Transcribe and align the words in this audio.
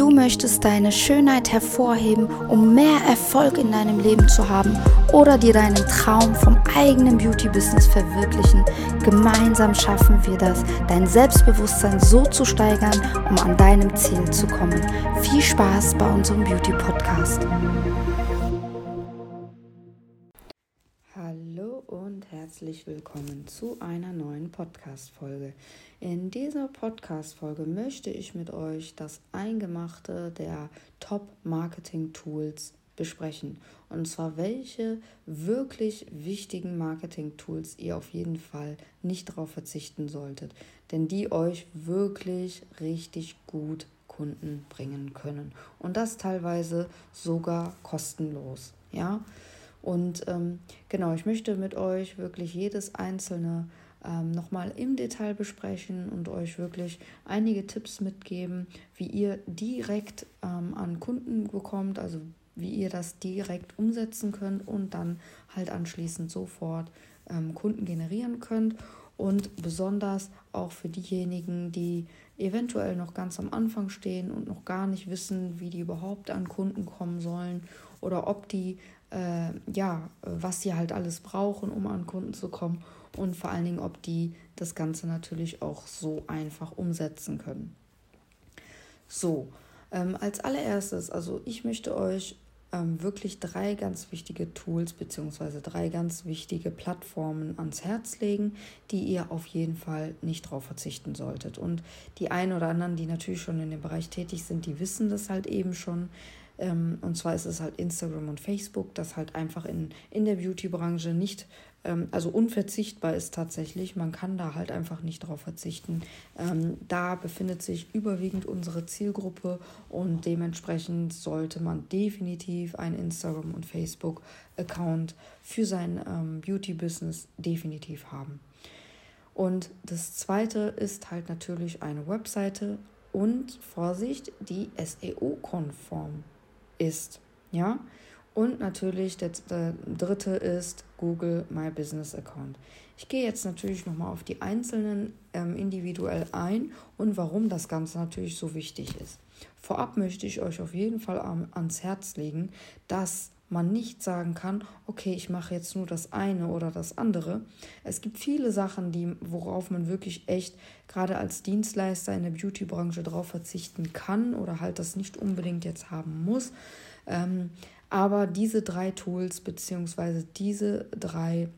Du 0.00 0.08
möchtest 0.08 0.64
deine 0.64 0.92
Schönheit 0.92 1.52
hervorheben, 1.52 2.24
um 2.48 2.72
mehr 2.74 3.02
Erfolg 3.06 3.58
in 3.58 3.70
deinem 3.70 4.00
Leben 4.00 4.26
zu 4.30 4.48
haben 4.48 4.74
oder 5.12 5.36
dir 5.36 5.52
deinen 5.52 5.74
Traum 5.74 6.34
vom 6.36 6.56
eigenen 6.74 7.18
Beauty-Business 7.18 7.86
verwirklichen. 7.86 8.64
Gemeinsam 9.04 9.74
schaffen 9.74 10.18
wir 10.24 10.38
das, 10.38 10.64
dein 10.88 11.06
Selbstbewusstsein 11.06 12.00
so 12.00 12.22
zu 12.22 12.46
steigern, 12.46 12.98
um 13.28 13.36
an 13.40 13.58
deinem 13.58 13.94
Ziel 13.94 14.24
zu 14.30 14.46
kommen. 14.46 14.80
Viel 15.20 15.42
Spaß 15.42 15.94
bei 15.96 16.10
unserem 16.10 16.44
Beauty-Podcast. 16.44 17.46
Willkommen 23.12 23.46
zu 23.48 23.76
einer 23.80 24.12
neuen 24.12 24.52
Podcast-Folge. 24.52 25.52
In 25.98 26.30
dieser 26.30 26.68
Podcast-Folge 26.68 27.64
möchte 27.64 28.08
ich 28.10 28.34
mit 28.36 28.52
euch 28.52 28.94
das 28.94 29.20
Eingemachte 29.32 30.30
der 30.30 30.68
Top-Marketing-Tools 31.00 32.72
besprechen. 32.94 33.58
Und 33.88 34.06
zwar, 34.06 34.36
welche 34.36 34.98
wirklich 35.26 36.06
wichtigen 36.12 36.78
Marketing-Tools 36.78 37.78
ihr 37.78 37.96
auf 37.96 38.10
jeden 38.10 38.36
Fall 38.36 38.76
nicht 39.02 39.28
darauf 39.28 39.50
verzichten 39.50 40.08
solltet. 40.08 40.54
Denn 40.92 41.08
die 41.08 41.32
euch 41.32 41.66
wirklich 41.74 42.62
richtig 42.80 43.34
gut 43.46 43.86
Kunden 44.06 44.64
bringen 44.68 45.14
können. 45.14 45.52
Und 45.80 45.96
das 45.96 46.16
teilweise 46.16 46.88
sogar 47.12 47.74
kostenlos. 47.82 48.72
Ja. 48.92 49.20
Und 49.82 50.24
ähm, 50.26 50.58
genau, 50.88 51.14
ich 51.14 51.26
möchte 51.26 51.56
mit 51.56 51.74
euch 51.74 52.18
wirklich 52.18 52.54
jedes 52.54 52.94
einzelne 52.94 53.68
ähm, 54.04 54.30
nochmal 54.32 54.72
im 54.76 54.96
Detail 54.96 55.34
besprechen 55.34 56.08
und 56.08 56.28
euch 56.28 56.58
wirklich 56.58 56.98
einige 57.24 57.66
Tipps 57.66 58.00
mitgeben, 58.00 58.66
wie 58.96 59.06
ihr 59.06 59.38
direkt 59.46 60.26
ähm, 60.42 60.74
an 60.74 61.00
Kunden 61.00 61.44
bekommt, 61.44 61.98
also 61.98 62.20
wie 62.56 62.70
ihr 62.70 62.90
das 62.90 63.18
direkt 63.18 63.78
umsetzen 63.78 64.32
könnt 64.32 64.66
und 64.66 64.94
dann 64.94 65.18
halt 65.54 65.70
anschließend 65.70 66.30
sofort 66.30 66.90
ähm, 67.28 67.54
Kunden 67.54 67.84
generieren 67.84 68.40
könnt. 68.40 68.76
Und 69.16 69.54
besonders 69.56 70.30
auch 70.52 70.72
für 70.72 70.88
diejenigen, 70.88 71.72
die 71.72 72.06
eventuell 72.38 72.96
noch 72.96 73.12
ganz 73.12 73.38
am 73.38 73.52
Anfang 73.52 73.90
stehen 73.90 74.30
und 74.30 74.48
noch 74.48 74.64
gar 74.64 74.86
nicht 74.86 75.10
wissen, 75.10 75.60
wie 75.60 75.68
die 75.68 75.80
überhaupt 75.80 76.30
an 76.30 76.48
Kunden 76.48 76.86
kommen 76.86 77.20
sollen 77.20 77.62
oder 78.00 78.28
ob 78.28 78.48
die, 78.48 78.78
äh, 79.10 79.50
ja, 79.72 80.08
was 80.22 80.62
sie 80.62 80.74
halt 80.74 80.92
alles 80.92 81.20
brauchen, 81.20 81.70
um 81.70 81.86
an 81.86 82.06
Kunden 82.06 82.34
zu 82.34 82.48
kommen 82.48 82.82
und 83.16 83.36
vor 83.36 83.50
allen 83.50 83.64
Dingen, 83.64 83.80
ob 83.80 84.00
die 84.02 84.34
das 84.56 84.74
Ganze 84.74 85.06
natürlich 85.06 85.62
auch 85.62 85.86
so 85.86 86.22
einfach 86.26 86.72
umsetzen 86.76 87.38
können. 87.38 87.74
So, 89.08 89.48
ähm, 89.90 90.16
als 90.20 90.40
allererstes, 90.40 91.10
also 91.10 91.40
ich 91.44 91.64
möchte 91.64 91.96
euch 91.96 92.36
ähm, 92.72 93.02
wirklich 93.02 93.40
drei 93.40 93.74
ganz 93.74 94.12
wichtige 94.12 94.54
Tools 94.54 94.92
bzw. 94.92 95.60
drei 95.60 95.88
ganz 95.88 96.24
wichtige 96.24 96.70
Plattformen 96.70 97.58
ans 97.58 97.84
Herz 97.84 98.20
legen, 98.20 98.54
die 98.90 99.02
ihr 99.02 99.32
auf 99.32 99.46
jeden 99.46 99.76
Fall 99.76 100.14
nicht 100.22 100.46
darauf 100.46 100.64
verzichten 100.64 101.14
solltet. 101.14 101.58
Und 101.58 101.82
die 102.18 102.30
einen 102.30 102.52
oder 102.52 102.68
anderen, 102.68 102.96
die 102.96 103.06
natürlich 103.06 103.42
schon 103.42 103.60
in 103.60 103.70
dem 103.70 103.80
Bereich 103.80 104.08
tätig 104.08 104.44
sind, 104.44 104.66
die 104.66 104.78
wissen 104.78 105.08
das 105.08 105.28
halt 105.30 105.46
eben 105.46 105.74
schon. 105.74 106.08
Ähm, 106.60 106.98
und 107.00 107.16
zwar 107.16 107.34
ist 107.34 107.46
es 107.46 107.60
halt 107.60 107.76
Instagram 107.78 108.28
und 108.28 108.38
Facebook, 108.38 108.94
das 108.94 109.16
halt 109.16 109.34
einfach 109.34 109.64
in, 109.64 109.90
in 110.10 110.24
der 110.24 110.36
Beauty-Branche 110.36 111.14
nicht 111.14 111.46
ähm, 111.84 112.08
also 112.10 112.28
unverzichtbar 112.28 113.14
ist 113.14 113.34
tatsächlich. 113.34 113.96
Man 113.96 114.12
kann 114.12 114.36
da 114.36 114.54
halt 114.54 114.70
einfach 114.70 115.02
nicht 115.02 115.20
drauf 115.20 115.40
verzichten. 115.40 116.02
Ähm, 116.38 116.76
da 116.88 117.14
befindet 117.14 117.62
sich 117.62 117.94
überwiegend 117.94 118.46
unsere 118.46 118.86
Zielgruppe 118.86 119.58
und 119.88 120.26
dementsprechend 120.26 121.12
sollte 121.12 121.62
man 121.62 121.88
definitiv 121.88 122.74
einen 122.74 122.98
Instagram- 122.98 123.54
und 123.54 123.66
Facebook-Account 123.66 125.14
für 125.42 125.64
sein 125.64 126.00
ähm, 126.06 126.40
Beauty-Business 126.42 127.28
definitiv 127.38 128.12
haben. 128.12 128.40
Und 129.34 129.70
das 129.84 130.16
zweite 130.16 130.74
ist 130.76 131.10
halt 131.10 131.28
natürlich 131.28 131.82
eine 131.82 132.06
Webseite 132.06 132.78
und 133.12 133.52
Vorsicht, 133.62 134.32
die 134.40 134.70
SEO-konform 134.76 136.24
ist. 136.80 137.20
Ja, 137.52 137.78
und 138.34 138.60
natürlich 138.60 139.16
der, 139.16 139.30
der, 139.48 139.74
dritte 139.98 140.30
ist 140.30 140.84
Google 140.96 141.44
My 141.50 141.70
Business 141.70 142.14
Account. 142.14 142.56
Ich 142.96 143.08
gehe 143.08 143.24
jetzt 143.24 143.44
natürlich 143.44 143.86
nochmal 143.86 144.12
auf 144.12 144.22
die 144.22 144.40
einzelnen 144.40 145.14
ähm, 145.32 145.56
individuell 145.56 146.26
ein 146.32 146.72
und 146.96 147.16
warum 147.16 147.48
das 147.48 147.66
Ganze 147.68 147.98
natürlich 147.98 148.36
so 148.36 148.54
wichtig 148.54 149.00
ist. 149.00 149.18
Vorab 149.60 149.96
möchte 149.96 150.26
ich 150.26 150.42
euch 150.42 150.60
auf 150.60 150.74
jeden 150.74 151.00
Fall 151.00 151.18
ans 151.18 151.82
Herz 151.82 152.16
legen, 152.16 152.50
dass 152.88 153.30
man 153.50 153.72
nicht 153.72 154.02
sagen 154.02 154.34
kann, 154.34 154.64
okay, 154.86 155.12
ich 155.12 155.28
mache 155.28 155.54
jetzt 155.54 155.74
nur 155.74 155.86
das 155.86 156.12
eine 156.12 156.46
oder 156.46 156.70
das 156.70 156.96
andere. 156.96 157.42
Es 157.84 158.00
gibt 158.00 158.18
viele 158.18 158.52
Sachen, 158.52 158.92
die, 158.92 159.16
worauf 159.20 159.70
man 159.70 159.88
wirklich 159.88 160.28
echt 160.28 160.54
gerade 160.88 161.18
als 161.18 161.42
Dienstleister 161.42 162.14
in 162.14 162.22
der 162.22 162.30
Beauty-Branche 162.30 163.02
drauf 163.02 163.28
verzichten 163.28 163.92
kann 163.92 164.34
oder 164.34 164.60
halt 164.60 164.78
das 164.78 164.96
nicht 164.96 165.16
unbedingt 165.16 165.64
jetzt 165.64 165.90
haben 165.90 166.24
muss. 166.24 166.52
Ähm, 167.06 167.50
aber 167.88 168.28
diese 168.28 168.62
drei 168.62 168.92
Tools 168.92 169.40
bzw. 169.40 170.22
diese 170.36 170.86
drei 170.90 171.48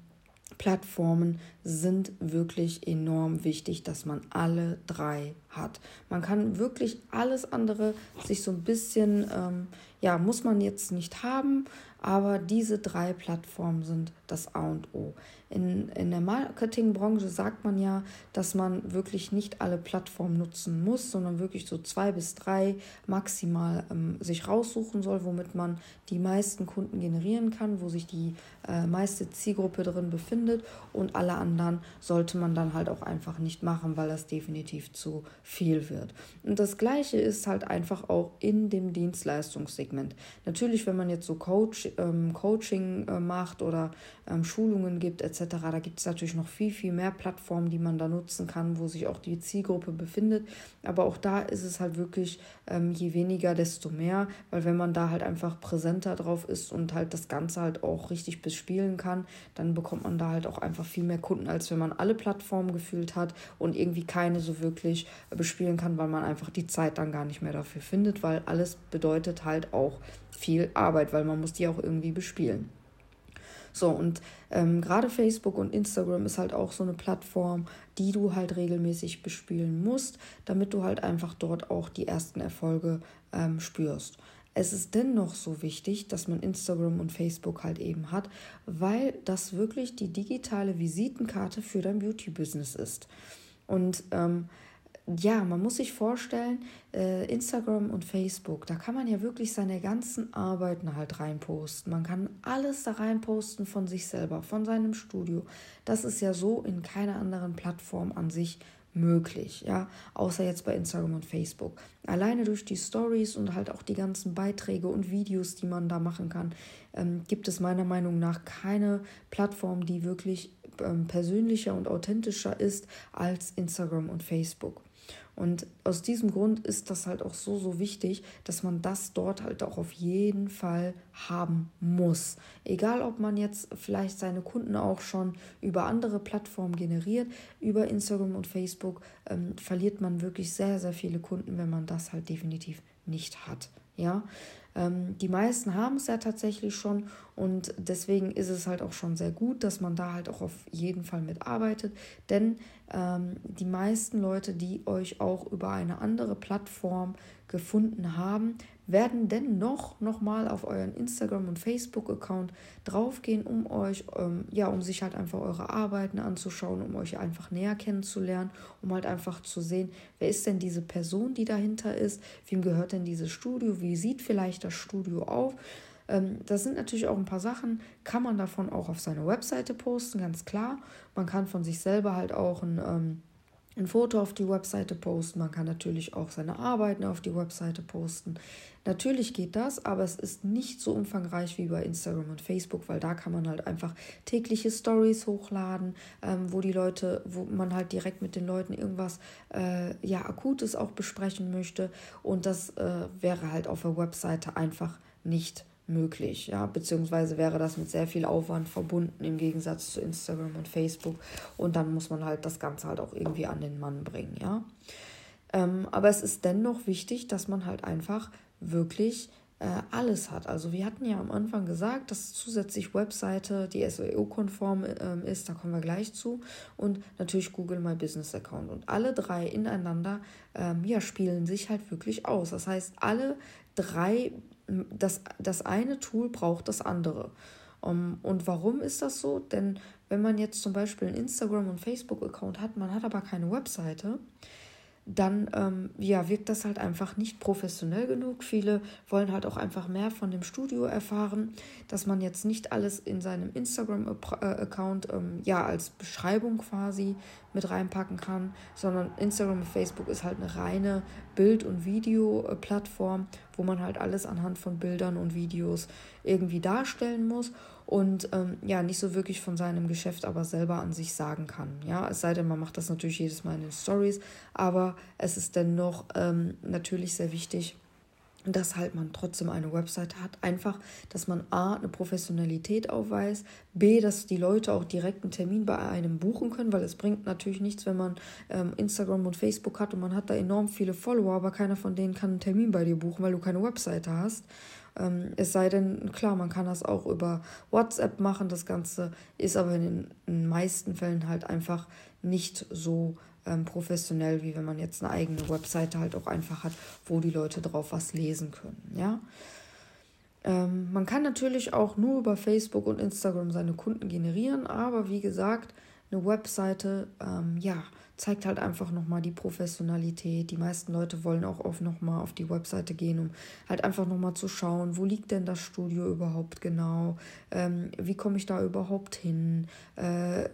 Plattformen 0.57 1.41
sind 1.65 2.13
wirklich 2.21 2.87
enorm 2.87 3.45
wichtig, 3.45 3.83
dass 3.83 4.07
man 4.07 4.23
alle 4.31 4.79
drei 4.87 5.35
hat. 5.53 5.81
Man 6.11 6.23
kann 6.23 6.59
wirklich 6.59 6.99
alles 7.11 7.53
andere 7.53 7.95
sich 8.27 8.43
so 8.43 8.51
ein 8.51 8.63
bisschen, 8.63 9.31
ähm, 9.35 9.69
ja, 10.01 10.19
muss 10.19 10.45
man 10.45 10.61
jetzt 10.61 10.93
nicht 10.93 11.23
haben, 11.23 11.67
aber 12.03 12.41
diese 12.41 12.79
drei 12.79 13.13
Plattformen 13.13 13.85
sind 13.85 14.13
das 14.27 14.55
A 14.57 14.69
und 14.69 14.89
O. 14.93 15.15
In, 15.51 15.91
in 15.91 16.11
der 16.11 16.23
Marketingbranche 16.23 17.29
sagt 17.29 17.63
man 17.63 17.79
ja, 17.79 18.03
dass 18.33 18.55
man 18.55 18.93
wirklich 18.93 19.33
nicht 19.33 19.61
alle 19.61 19.77
Plattformen 19.77 20.39
nutzen 20.39 20.83
muss, 20.83 21.11
sondern 21.11 21.39
wirklich 21.39 21.67
so 21.67 21.77
zwei 21.79 22.11
bis 22.11 22.35
drei 22.35 22.75
maximal 23.07 23.85
ähm, 23.91 24.17
sich 24.21 24.49
raussuchen 24.49 25.03
soll, 25.03 25.25
womit 25.25 25.55
man 25.55 25.79
die 26.09 26.19
meisten 26.19 26.67
Kunden 26.67 27.01
generieren 27.01 27.51
kann, 27.51 27.81
wo 27.83 27.91
sich 27.91 28.07
die 28.07 28.35
äh, 28.67 28.87
meiste 28.87 29.31
Zielgruppe 29.31 29.83
drin 29.83 30.11
befindet 30.11 30.65
und 30.93 31.15
alle 31.15 31.35
anderen 31.35 31.81
sollte 32.01 32.39
man 32.39 32.55
dann 32.55 32.73
halt 32.73 32.89
auch 32.89 33.03
einfach 33.03 33.39
nicht 33.39 33.63
machen, 33.63 33.97
weil 33.97 34.09
das 34.09 34.27
definitiv 34.27 34.93
zu 34.93 35.23
viel 35.43 35.91
wird. 35.91 36.15
Und 36.45 36.59
das 36.59 36.79
gleiche 36.79 37.19
ist 37.19 37.47
halt 37.47 37.65
einfach 37.65 38.09
auch 38.09 38.33
in 38.39 38.71
dem 38.71 38.93
Dienstleistungssegment. 38.93 40.15
Natürlich, 40.47 40.87
wenn 40.87 40.97
man 40.97 41.11
jetzt 41.11 41.27
so 41.27 41.35
Coach, 41.35 41.89
ähm, 41.99 42.33
Coaching 42.33 43.07
äh, 43.09 43.21
macht 43.21 43.63
oder 43.63 43.91
ähm, 44.29 44.45
Schulungen 44.45 44.99
gibt 44.99 45.23
etc., 45.23 45.45
da 45.49 45.79
gibt 45.81 45.99
es 45.99 46.07
natürlich 46.07 46.35
noch 46.35 46.47
viel, 46.47 46.71
viel 46.71 46.93
mehr 46.93 47.11
Plattformen, 47.11 47.71
die 47.71 47.79
man 47.79 47.99
da 47.99 48.09
nutzen 48.09 48.47
kann, 48.47 48.79
wo 48.79 48.87
sich 48.87 49.07
auch 49.07 49.19
die 49.19 49.39
Zielgruppe 49.39 49.91
befindet. 49.91 50.47
Aber 50.85 51.05
auch 51.05 51.17
da 51.17 51.41
ist 51.41 51.65
es 51.65 51.81
halt 51.81 51.97
wirklich 51.97 52.39
ähm, 52.67 52.93
je 52.93 53.15
weniger, 53.15 53.55
desto 53.55 53.89
mehr, 53.89 54.29
weil 54.51 54.65
wenn 54.65 54.77
man 54.77 54.95
da 54.95 55.11
halt 55.11 55.23
einfach 55.23 55.61
präsenter 55.61 56.17
drauf 56.17 56.49
ist 56.49 56.73
und 56.73 56.95
halt 56.95 57.13
das 57.15 57.29
Ganze 57.29 57.61
halt 57.61 57.83
auch 57.83 58.11
richtig 58.11 58.43
bespielen 58.43 58.97
kann, 58.97 59.27
dann 59.55 59.75
bekommt 59.75 60.05
man 60.05 60.19
da 60.19 60.31
halt 60.31 60.47
auch 60.47 60.59
einfach 60.59 60.85
viel 60.85 61.05
mehr 61.05 61.19
Kunden, 61.19 61.49
als 61.49 61.71
wenn 61.71 61.79
man 61.79 61.93
alle 61.93 62.15
Plattformen 62.15 62.73
gefühlt 62.73 63.17
hat 63.17 63.35
und 63.59 63.77
irgendwie 63.77 64.05
keine 64.05 64.41
so 64.41 64.61
wirklich 64.61 65.07
bespielen 65.37 65.77
kann, 65.77 65.99
weil 65.99 66.09
man 66.09 66.25
einfach 66.25 66.51
die 66.51 66.67
Zeit 66.67 66.99
dann 66.99 67.13
gar 67.13 67.25
nicht 67.25 67.43
mehr 67.43 67.53
dafür 67.53 67.83
findet, 67.83 68.23
weil 68.23 68.43
alles 68.47 68.77
bedeutet 68.91 69.45
halt 69.45 69.73
auch 69.73 69.99
viel 70.31 70.71
Arbeit, 70.75 71.13
weil 71.13 71.25
man 71.25 71.41
muss 71.41 71.53
die 71.53 71.69
auch 71.69 71.79
irgendwie 71.79 72.13
bespielen. 72.13 72.69
So, 73.73 73.89
und 73.89 74.21
ähm, 74.51 74.83
gerade 74.83 75.09
Facebook 75.09 75.57
und 75.57 75.73
Instagram 75.73 76.27
ist 76.27 76.39
halt 76.39 76.53
auch 76.53 76.73
so 76.73 76.83
eine 76.83 76.93
Plattform, 76.93 77.67
die 77.99 78.13
du 78.13 78.35
halt 78.35 78.57
regelmäßig 78.57 79.23
bespielen 79.23 79.83
musst, 79.83 80.19
damit 80.45 80.75
du 80.75 80.83
halt 80.83 81.03
einfach 81.03 81.35
dort 81.35 81.71
auch 81.71 81.89
die 81.89 82.07
ersten 82.07 82.41
Erfolge 82.41 83.01
ähm, 83.33 83.61
spürst. 83.61 84.19
Es 84.55 84.75
ist 84.75 84.95
dennoch 84.95 85.35
so 85.35 85.63
wichtig, 85.63 86.09
dass 86.09 86.29
man 86.29 86.41
Instagram 86.41 87.01
und 87.01 87.11
Facebook 87.11 87.65
halt 87.65 87.79
eben 87.79 88.13
hat, 88.13 88.29
weil 88.67 89.15
das 89.25 89.55
wirklich 89.55 89.97
die 89.97 90.13
digitale 90.13 90.79
Visitenkarte 90.79 91.63
für 91.63 91.81
dein 91.81 92.01
Beauty-Business 92.01 92.75
ist. 92.75 93.09
Und 93.67 94.05
ähm, 94.11 94.51
ja, 95.07 95.43
man 95.43 95.61
muss 95.61 95.77
sich 95.77 95.93
vorstellen, 95.93 96.65
äh, 96.95 97.27
Instagram 97.27 97.91
und 97.91 98.05
Facebook, 98.05 98.67
da 98.67 98.77
kann 98.77 98.95
man 98.95 99.09
ja 99.09 99.21
wirklich 99.21 99.53
seine 99.53 99.81
ganzen 99.81 100.33
Arbeiten 100.33 100.95
halt 100.95 101.19
reinposten. 101.19 101.93
Man 101.93 102.05
kann 102.05 102.31
alles 102.43 102.85
da 102.85 102.93
reinposten 102.93 103.67
von 103.67 103.89
sich 103.89 104.07
selber, 104.07 104.43
von 104.43 104.65
seinem 104.65 104.95
Studio. 104.95 105.45
Das 105.85 106.05
ist 106.05 106.21
ja 106.21 106.35
so 106.35 106.63
in 106.63 106.83
keiner 106.83 107.17
anderen 107.17 107.55
Plattform 107.55 108.13
an 108.13 108.31
sich 108.31 108.61
möglich, 108.95 109.63
ja, 109.67 109.89
außer 110.15 110.45
jetzt 110.45 110.65
bei 110.65 110.77
Instagram 110.77 111.15
und 111.15 111.25
Facebook. 111.25 111.73
Alleine 112.07 112.45
durch 112.45 112.65
die 112.65 112.77
Stories 112.77 113.37
und 113.37 113.55
halt 113.55 113.71
auch 113.71 113.83
die 113.83 113.95
ganzen 113.95 114.35
Beiträge 114.35 114.87
und 114.87 115.11
Videos, 115.11 115.55
die 115.55 115.67
man 115.67 115.89
da 115.89 115.99
machen 115.99 116.29
kann, 116.29 116.55
ähm, 116.93 117.23
gibt 117.27 117.49
es 117.49 117.59
meiner 117.59 117.85
Meinung 117.85 118.19
nach 118.19 118.45
keine 118.45 119.01
Plattform, 119.31 119.87
die 119.87 120.05
wirklich 120.05 120.53
ähm, 120.81 121.07
persönlicher 121.07 121.75
und 121.75 121.89
authentischer 121.89 122.59
ist 122.61 122.87
als 123.13 123.53
Instagram 123.57 124.11
und 124.11 124.23
Facebook. 124.23 124.83
Und 125.35 125.67
aus 125.85 126.03
diesem 126.03 126.31
Grund 126.31 126.67
ist 126.67 126.91
das 126.91 127.07
halt 127.07 127.23
auch 127.23 127.35
so, 127.35 127.59
so 127.59 127.79
wichtig, 127.79 128.23
dass 128.45 128.63
man 128.63 128.83
das 128.83 129.13
dort 129.15 129.43
halt 129.43 129.63
auch 129.63 129.79
auf 129.79 129.93
jeden 129.93 130.49
Fall 130.49 130.95
haben 131.13 131.71
muss. 131.81 132.37
Egal, 132.65 133.01
ob 133.01 133.19
man 133.19 133.37
jetzt 133.37 133.69
vielleicht 133.75 134.19
seine 134.19 134.43
Kunden 134.43 134.77
auch 134.77 135.01
schon 135.01 135.35
über 135.63 135.85
andere 135.85 136.19
Plattformen 136.19 136.77
generiert, 136.77 137.29
über 137.61 137.89
Instagram 137.89 138.37
und 138.37 138.47
Facebook, 138.47 139.01
ähm, 139.27 139.57
verliert 139.57 140.01
man 140.01 140.21
wirklich 140.21 140.53
sehr, 140.53 140.79
sehr 140.79 140.93
viele 140.93 141.19
Kunden, 141.19 141.57
wenn 141.57 141.71
man 141.71 141.87
das 141.87 142.13
halt 142.13 142.29
definitiv 142.29 142.83
nicht 143.07 143.47
hat. 143.47 143.71
Ja, 143.97 144.23
ähm, 144.75 145.17
die 145.19 145.29
meisten 145.29 145.75
haben 145.75 145.97
es 145.97 146.07
ja 146.07 146.17
tatsächlich 146.17 146.75
schon 146.75 147.09
und 147.37 147.75
deswegen 147.77 148.31
ist 148.31 148.49
es 148.49 148.67
halt 148.67 148.83
auch 148.83 148.93
schon 148.93 149.17
sehr 149.17 149.31
gut, 149.31 149.65
dass 149.65 149.81
man 149.81 149.97
da 149.97 150.15
halt 150.15 150.29
auch 150.29 150.41
auf 150.41 150.55
jeden 150.71 151.05
Fall 151.05 151.21
mitarbeitet, 151.21 151.95
denn 152.31 152.57
ähm, 152.91 153.37
die 153.45 153.67
meisten 153.67 154.21
Leute, 154.21 154.55
die 154.55 154.83
euch 154.87 155.21
auch 155.21 155.51
über 155.53 155.71
eine 155.71 155.99
andere 155.99 156.35
Plattform 156.35 157.15
gefunden 157.49 158.17
haben, 158.17 158.57
werden 158.87 159.29
dennoch 159.29 160.01
nochmal 160.01 160.49
auf 160.49 160.65
euren 160.65 160.95
Instagram- 160.95 161.49
und 161.49 161.59
Facebook-Account 161.59 162.53
draufgehen, 162.85 163.43
um 163.47 163.71
euch, 163.71 164.05
ähm, 164.17 164.45
ja, 164.51 164.67
um 164.67 164.83
sich 164.83 165.03
halt 165.03 165.15
einfach 165.15 165.41
eure 165.41 165.71
Arbeiten 165.71 166.19
anzuschauen, 166.19 166.83
um 166.83 166.95
euch 166.97 167.19
einfach 167.19 167.51
näher 167.51 167.75
kennenzulernen, 167.75 168.51
um 168.83 168.93
halt 168.93 169.07
einfach 169.07 169.41
zu 169.43 169.61
sehen, 169.61 169.93
wer 170.19 170.29
ist 170.29 170.47
denn 170.47 170.59
diese 170.59 170.83
Person, 170.83 171.35
die 171.35 171.45
dahinter 171.45 171.97
ist, 171.97 172.23
wem 172.49 172.63
gehört 172.63 172.93
denn 172.93 173.05
dieses 173.05 173.31
Studio, 173.31 173.81
wie 173.81 173.97
sieht 173.97 174.21
vielleicht 174.21 174.65
das 174.65 174.75
Studio 174.75 175.23
auf. 175.23 175.55
Ähm, 176.09 176.41
das 176.47 176.65
sind 176.65 176.77
natürlich 176.77 177.07
auch 177.07 177.17
ein 177.17 177.25
paar 177.25 177.41
Sachen, 177.41 177.81
kann 178.05 178.23
man 178.23 178.37
davon 178.37 178.71
auch 178.71 178.89
auf 178.89 179.01
seine 179.01 179.27
Webseite 179.27 179.75
posten, 179.75 180.19
ganz 180.19 180.45
klar. 180.45 180.79
Man 181.15 181.27
kann 181.27 181.47
von 181.47 181.63
sich 181.63 181.79
selber 181.81 182.17
halt 182.17 182.33
auch 182.33 182.63
ein 182.63 182.81
ähm, 182.85 183.23
ein 183.77 183.87
Foto 183.87 184.21
auf 184.21 184.33
die 184.33 184.49
Webseite 184.49 184.95
posten. 184.95 185.39
Man 185.39 185.51
kann 185.51 185.67
natürlich 185.67 186.15
auch 186.15 186.31
seine 186.31 186.59
Arbeiten 186.59 187.05
auf 187.05 187.21
die 187.21 187.35
Webseite 187.35 187.83
posten. 187.83 188.35
Natürlich 188.85 189.33
geht 189.33 189.55
das, 189.55 189.85
aber 189.85 190.03
es 190.03 190.17
ist 190.17 190.45
nicht 190.45 190.81
so 190.81 190.93
umfangreich 190.93 191.57
wie 191.57 191.69
bei 191.69 191.85
Instagram 191.85 192.31
und 192.31 192.41
Facebook, 192.41 192.89
weil 192.89 192.99
da 192.99 193.15
kann 193.15 193.33
man 193.33 193.49
halt 193.49 193.67
einfach 193.67 193.95
tägliche 194.25 194.71
Stories 194.71 195.27
hochladen, 195.27 195.95
ähm, 196.21 196.53
wo 196.53 196.61
die 196.61 196.73
Leute, 196.73 197.23
wo 197.25 197.45
man 197.45 197.75
halt 197.75 197.93
direkt 197.93 198.23
mit 198.23 198.35
den 198.35 198.47
Leuten 198.47 198.73
irgendwas 198.73 199.21
äh, 199.55 199.95
ja 200.05 200.27
akutes 200.27 200.75
auch 200.75 200.91
besprechen 200.91 201.53
möchte. 201.53 201.91
Und 202.25 202.45
das 202.45 202.71
äh, 202.71 203.07
wäre 203.21 203.53
halt 203.53 203.69
auf 203.69 203.83
der 203.83 203.97
Webseite 203.97 204.57
einfach 204.57 204.99
nicht 205.23 205.65
möglich, 205.87 206.47
ja, 206.47 206.67
beziehungsweise 206.67 207.37
wäre 207.39 207.59
das 207.59 207.77
mit 207.77 207.91
sehr 207.91 208.07
viel 208.07 208.25
Aufwand 208.25 208.69
verbunden 208.69 209.25
im 209.25 209.37
Gegensatz 209.37 209.93
zu 209.93 210.01
Instagram 210.01 210.57
und 210.57 210.69
Facebook 210.69 211.17
und 211.57 211.77
dann 211.77 211.93
muss 211.93 212.11
man 212.11 212.25
halt 212.25 212.45
das 212.45 212.61
Ganze 212.61 212.89
halt 212.89 213.01
auch 213.01 213.13
irgendwie 213.13 213.47
an 213.47 213.61
den 213.61 213.79
Mann 213.79 214.05
bringen, 214.05 214.37
ja. 214.41 214.63
Ähm, 215.53 215.87
aber 215.91 216.09
es 216.09 216.23
ist 216.23 216.45
dennoch 216.45 216.87
wichtig, 216.87 217.27
dass 217.27 217.47
man 217.47 217.67
halt 217.67 217.85
einfach 217.85 218.31
wirklich 218.61 219.29
äh, 219.63 219.83
alles 219.93 220.31
hat. 220.31 220.49
Also 220.49 220.73
wir 220.73 220.85
hatten 220.85 221.05
ja 221.05 221.21
am 221.21 221.31
Anfang 221.31 221.67
gesagt, 221.67 222.11
dass 222.11 222.33
zusätzlich 222.33 222.95
Webseite, 222.95 223.69
die 223.69 223.89
SEO-konform 223.89 224.85
ähm, 225.01 225.23
ist, 225.25 225.49
da 225.49 225.55
kommen 225.55 225.73
wir 225.73 225.81
gleich 225.81 226.15
zu, 226.15 226.41
und 226.77 227.01
natürlich 227.19 227.53
Google 227.53 227.79
My 227.79 227.95
Business 227.95 228.35
Account. 228.35 228.71
Und 228.71 228.89
alle 228.89 229.13
drei 229.13 229.47
ineinander 229.47 230.21
ähm, 230.55 230.85
ja, 230.85 231.01
spielen 231.01 231.47
sich 231.47 231.71
halt 231.71 231.91
wirklich 231.93 232.27
aus. 232.27 232.51
Das 232.51 232.67
heißt, 232.67 232.95
alle 232.97 233.37
drei 233.77 234.33
das, 234.67 235.23
das 235.39 235.63
eine 235.63 236.01
Tool 236.01 236.29
braucht 236.29 236.69
das 236.69 236.81
andere. 236.81 237.31
Um, 237.81 238.21
und 238.23 238.47
warum 238.47 238.81
ist 238.81 239.03
das 239.03 239.21
so? 239.21 239.41
Denn 239.41 239.81
wenn 240.09 240.23
man 240.23 240.39
jetzt 240.39 240.63
zum 240.63 240.73
Beispiel 240.73 241.09
einen 241.09 241.17
Instagram- 241.17 241.69
und 241.69 241.81
Facebook-Account 241.81 242.61
hat, 242.61 242.77
man 242.77 242.95
hat 242.95 243.05
aber 243.05 243.23
keine 243.23 243.51
Webseite, 243.51 244.21
dann 245.05 245.51
ähm, 245.53 245.91
ja, 245.99 246.29
wirkt 246.29 246.49
das 246.49 246.65
halt 246.65 246.79
einfach 246.79 247.17
nicht 247.17 247.41
professionell 247.41 248.07
genug. 248.07 248.45
Viele 248.45 248.81
wollen 249.09 249.33
halt 249.33 249.47
auch 249.47 249.57
einfach 249.57 249.89
mehr 249.89 250.13
von 250.13 250.31
dem 250.31 250.45
Studio 250.45 250.85
erfahren, 250.85 251.55
dass 251.89 252.07
man 252.07 252.21
jetzt 252.21 252.45
nicht 252.45 252.71
alles 252.71 253.01
in 253.01 253.21
seinem 253.21 253.51
Instagram-Account 253.53 255.09
ähm, 255.13 255.41
ja 255.43 255.65
als 255.65 255.91
Beschreibung 255.91 256.59
quasi 256.59 257.17
mit 257.53 257.69
reinpacken 257.69 258.17
kann, 258.17 258.55
sondern 258.77 259.11
Instagram 259.17 259.59
und 259.59 259.69
Facebook 259.69 260.09
ist 260.09 260.23
halt 260.23 260.37
eine 260.41 260.55
reine 260.55 261.03
Bild- 261.35 261.65
und 261.65 261.85
Video-Plattform, 261.85 263.27
wo 263.57 263.65
man 263.65 263.81
halt 263.81 263.99
alles 263.99 264.25
anhand 264.25 264.57
von 264.57 264.79
Bildern 264.79 265.17
und 265.17 265.35
Videos 265.35 265.89
irgendwie 266.23 266.61
darstellen 266.61 267.27
muss 267.27 267.51
und 267.87 268.29
ähm, 268.33 268.59
ja, 268.63 268.83
nicht 268.83 268.99
so 268.99 269.15
wirklich 269.15 269.41
von 269.41 269.57
seinem 269.57 269.89
Geschäft 269.89 270.25
aber 270.25 270.45
selber 270.45 270.77
an 270.77 270.93
sich 270.93 271.15
sagen 271.15 271.47
kann. 271.47 271.69
Ja, 271.87 272.09
es 272.09 272.21
sei 272.21 272.35
denn, 272.35 272.49
man 272.49 272.59
macht 272.59 272.77
das 272.77 272.89
natürlich 272.89 273.19
jedes 273.19 273.45
Mal 273.45 273.55
in 273.57 273.63
den 273.63 273.73
Stories, 273.73 274.21
aber 274.55 274.97
es 275.19 275.37
ist 275.37 275.57
dennoch 275.57 276.05
ähm, 276.15 276.55
natürlich 276.63 277.15
sehr 277.15 277.33
wichtig, 277.33 277.77
dass 278.45 278.77
halt 278.77 278.95
man 278.95 279.13
trotzdem 279.13 279.49
eine 279.49 279.73
Website 279.73 280.17
hat. 280.23 280.31
Einfach, 280.41 280.79
dass 281.09 281.29
man 281.29 281.45
A, 281.51 281.75
eine 281.75 281.89
Professionalität 281.89 282.91
aufweist, 282.91 283.47
B, 283.75 284.01
dass 284.01 284.27
die 284.27 284.37
Leute 284.37 284.73
auch 284.73 284.85
direkt 284.85 285.23
einen 285.23 285.31
Termin 285.31 285.65
bei 285.65 285.79
einem 285.79 286.19
buchen 286.19 286.51
können, 286.51 286.73
weil 286.73 286.83
es 286.83 286.97
bringt 286.97 287.27
natürlich 287.27 287.61
nichts, 287.61 287.87
wenn 287.87 287.97
man 287.97 288.17
ähm, 288.51 288.73
Instagram 288.77 289.27
und 289.27 289.37
Facebook 289.37 289.81
hat 289.81 289.95
und 289.95 290.01
man 290.01 290.15
hat 290.15 290.31
da 290.31 290.35
enorm 290.35 290.69
viele 290.69 290.95
Follower, 290.95 291.35
aber 291.35 291.51
keiner 291.51 291.77
von 291.77 291.95
denen 291.95 292.15
kann 292.15 292.31
einen 292.31 292.41
Termin 292.41 292.71
bei 292.71 292.85
dir 292.85 292.97
buchen, 292.97 293.23
weil 293.23 293.33
du 293.33 293.39
keine 293.39 293.63
Webseite 293.63 294.11
hast. 294.11 294.45
Ähm, 294.99 295.33
es 295.37 295.53
sei 295.53 295.69
denn, 295.69 296.13
klar, 296.13 296.37
man 296.37 296.49
kann 296.49 296.67
das 296.67 296.83
auch 296.83 297.07
über 297.07 297.43
WhatsApp 297.71 298.21
machen. 298.21 298.49
Das 298.49 298.67
Ganze 298.67 299.13
ist 299.39 299.57
aber 299.57 299.75
in 299.75 300.09
den 300.27 300.49
meisten 300.49 300.95
Fällen 300.97 301.29
halt 301.29 301.45
einfach 301.49 301.89
nicht 302.23 302.67
so 302.71 303.17
ähm, 303.47 303.65
professionell, 303.65 304.43
wie 304.43 304.55
wenn 304.57 304.65
man 304.65 304.79
jetzt 304.79 305.03
eine 305.03 305.13
eigene 305.13 305.49
Webseite 305.49 305.99
halt 305.99 306.15
auch 306.15 306.27
einfach 306.27 306.65
hat, 306.65 306.73
wo 307.07 307.21
die 307.21 307.31
Leute 307.31 307.61
drauf 307.61 307.93
was 307.93 308.13
lesen 308.13 308.51
können. 308.51 308.95
Ja. 308.97 309.21
Ähm, 310.45 310.93
man 310.93 311.07
kann 311.07 311.23
natürlich 311.23 311.73
auch 311.73 311.97
nur 311.97 312.19
über 312.19 312.37
Facebook 312.37 312.87
und 312.87 313.01
Instagram 313.01 313.51
seine 313.51 313.75
Kunden 313.75 314.09
generieren, 314.09 314.67
aber 314.67 315.09
wie 315.09 315.21
gesagt, 315.21 315.75
eine 316.11 316.25
Webseite, 316.25 317.09
ähm, 317.21 317.57
ja, 317.59 317.85
zeigt 318.23 318.47
halt 318.47 318.61
einfach 318.61 318.93
nochmal 318.93 319.21
die 319.21 319.33
Professionalität. 319.33 320.53
Die 320.53 320.57
meisten 320.57 320.93
Leute 320.93 321.25
wollen 321.25 321.45
auch 321.45 321.59
oft 321.59 321.81
nochmal 321.81 322.23
auf 322.23 322.33
die 322.33 322.49
Webseite 322.49 322.95
gehen, 322.95 323.19
um 323.19 323.31
halt 323.69 323.83
einfach 323.83 324.07
nochmal 324.07 324.35
zu 324.35 324.47
schauen, 324.47 324.97
wo 324.97 325.05
liegt 325.05 325.33
denn 325.33 325.45
das 325.45 325.59
Studio 325.59 326.09
überhaupt 326.09 326.61
genau, 326.61 327.17
ähm, 327.51 327.91
wie 327.99 328.15
komme 328.15 328.37
ich 328.37 328.47
da 328.47 328.63
überhaupt 328.63 329.17
hin, 329.17 329.67
äh, 329.97 330.49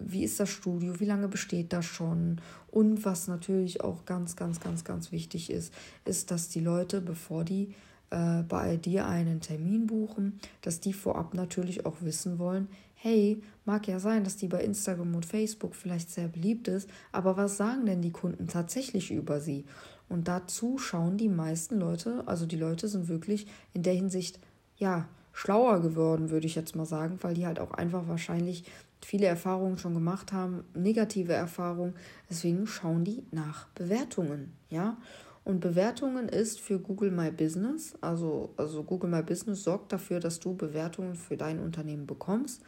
wie 0.00 0.24
ist 0.24 0.40
das 0.40 0.50
Studio, 0.50 0.98
wie 0.98 1.04
lange 1.04 1.28
besteht 1.28 1.72
das 1.72 1.84
schon? 1.86 2.40
Und 2.72 3.04
was 3.04 3.28
natürlich 3.28 3.80
auch 3.80 4.06
ganz, 4.06 4.34
ganz, 4.34 4.58
ganz, 4.58 4.82
ganz 4.82 5.12
wichtig 5.12 5.50
ist, 5.50 5.72
ist, 6.04 6.32
dass 6.32 6.48
die 6.48 6.58
Leute, 6.58 7.00
bevor 7.00 7.44
die 7.44 7.76
äh, 8.10 8.42
bei 8.42 8.76
dir 8.76 9.06
einen 9.06 9.40
Termin 9.40 9.86
buchen, 9.86 10.40
dass 10.62 10.80
die 10.80 10.92
vorab 10.92 11.32
natürlich 11.32 11.86
auch 11.86 11.98
wissen 12.00 12.40
wollen, 12.40 12.66
hey, 13.04 13.38
mag 13.66 13.86
ja 13.86 14.00
sein, 14.00 14.24
dass 14.24 14.38
die 14.38 14.48
bei 14.48 14.64
Instagram 14.64 15.14
und 15.14 15.26
Facebook 15.26 15.74
vielleicht 15.74 16.08
sehr 16.08 16.26
beliebt 16.26 16.68
ist, 16.68 16.88
aber 17.12 17.36
was 17.36 17.58
sagen 17.58 17.84
denn 17.84 18.00
die 18.00 18.12
Kunden 18.12 18.48
tatsächlich 18.48 19.10
über 19.10 19.40
sie? 19.40 19.66
Und 20.08 20.26
dazu 20.26 20.78
schauen 20.78 21.18
die 21.18 21.28
meisten 21.28 21.78
Leute, 21.78 22.22
also 22.24 22.46
die 22.46 22.56
Leute 22.56 22.88
sind 22.88 23.08
wirklich 23.08 23.46
in 23.74 23.82
der 23.82 23.92
Hinsicht, 23.92 24.40
ja, 24.78 25.06
schlauer 25.34 25.82
geworden, 25.82 26.30
würde 26.30 26.46
ich 26.46 26.54
jetzt 26.54 26.76
mal 26.76 26.86
sagen, 26.86 27.18
weil 27.20 27.34
die 27.34 27.46
halt 27.46 27.58
auch 27.58 27.72
einfach 27.72 28.08
wahrscheinlich 28.08 28.64
viele 29.02 29.26
Erfahrungen 29.26 29.76
schon 29.76 29.92
gemacht 29.92 30.32
haben, 30.32 30.64
negative 30.72 31.34
Erfahrungen. 31.34 31.92
Deswegen 32.30 32.66
schauen 32.66 33.04
die 33.04 33.22
nach 33.32 33.66
Bewertungen, 33.74 34.54
ja. 34.70 34.96
Und 35.44 35.60
Bewertungen 35.60 36.28
ist 36.28 36.58
für 36.58 36.78
Google 36.78 37.10
My 37.10 37.30
Business, 37.30 37.94
also, 38.00 38.54
also 38.56 38.82
Google 38.82 39.10
My 39.10 39.22
Business 39.22 39.62
sorgt 39.62 39.92
dafür, 39.92 40.18
dass 40.18 40.40
du 40.40 40.54
Bewertungen 40.56 41.14
für 41.16 41.36
dein 41.36 41.60
Unternehmen 41.60 42.06
bekommst. 42.06 42.62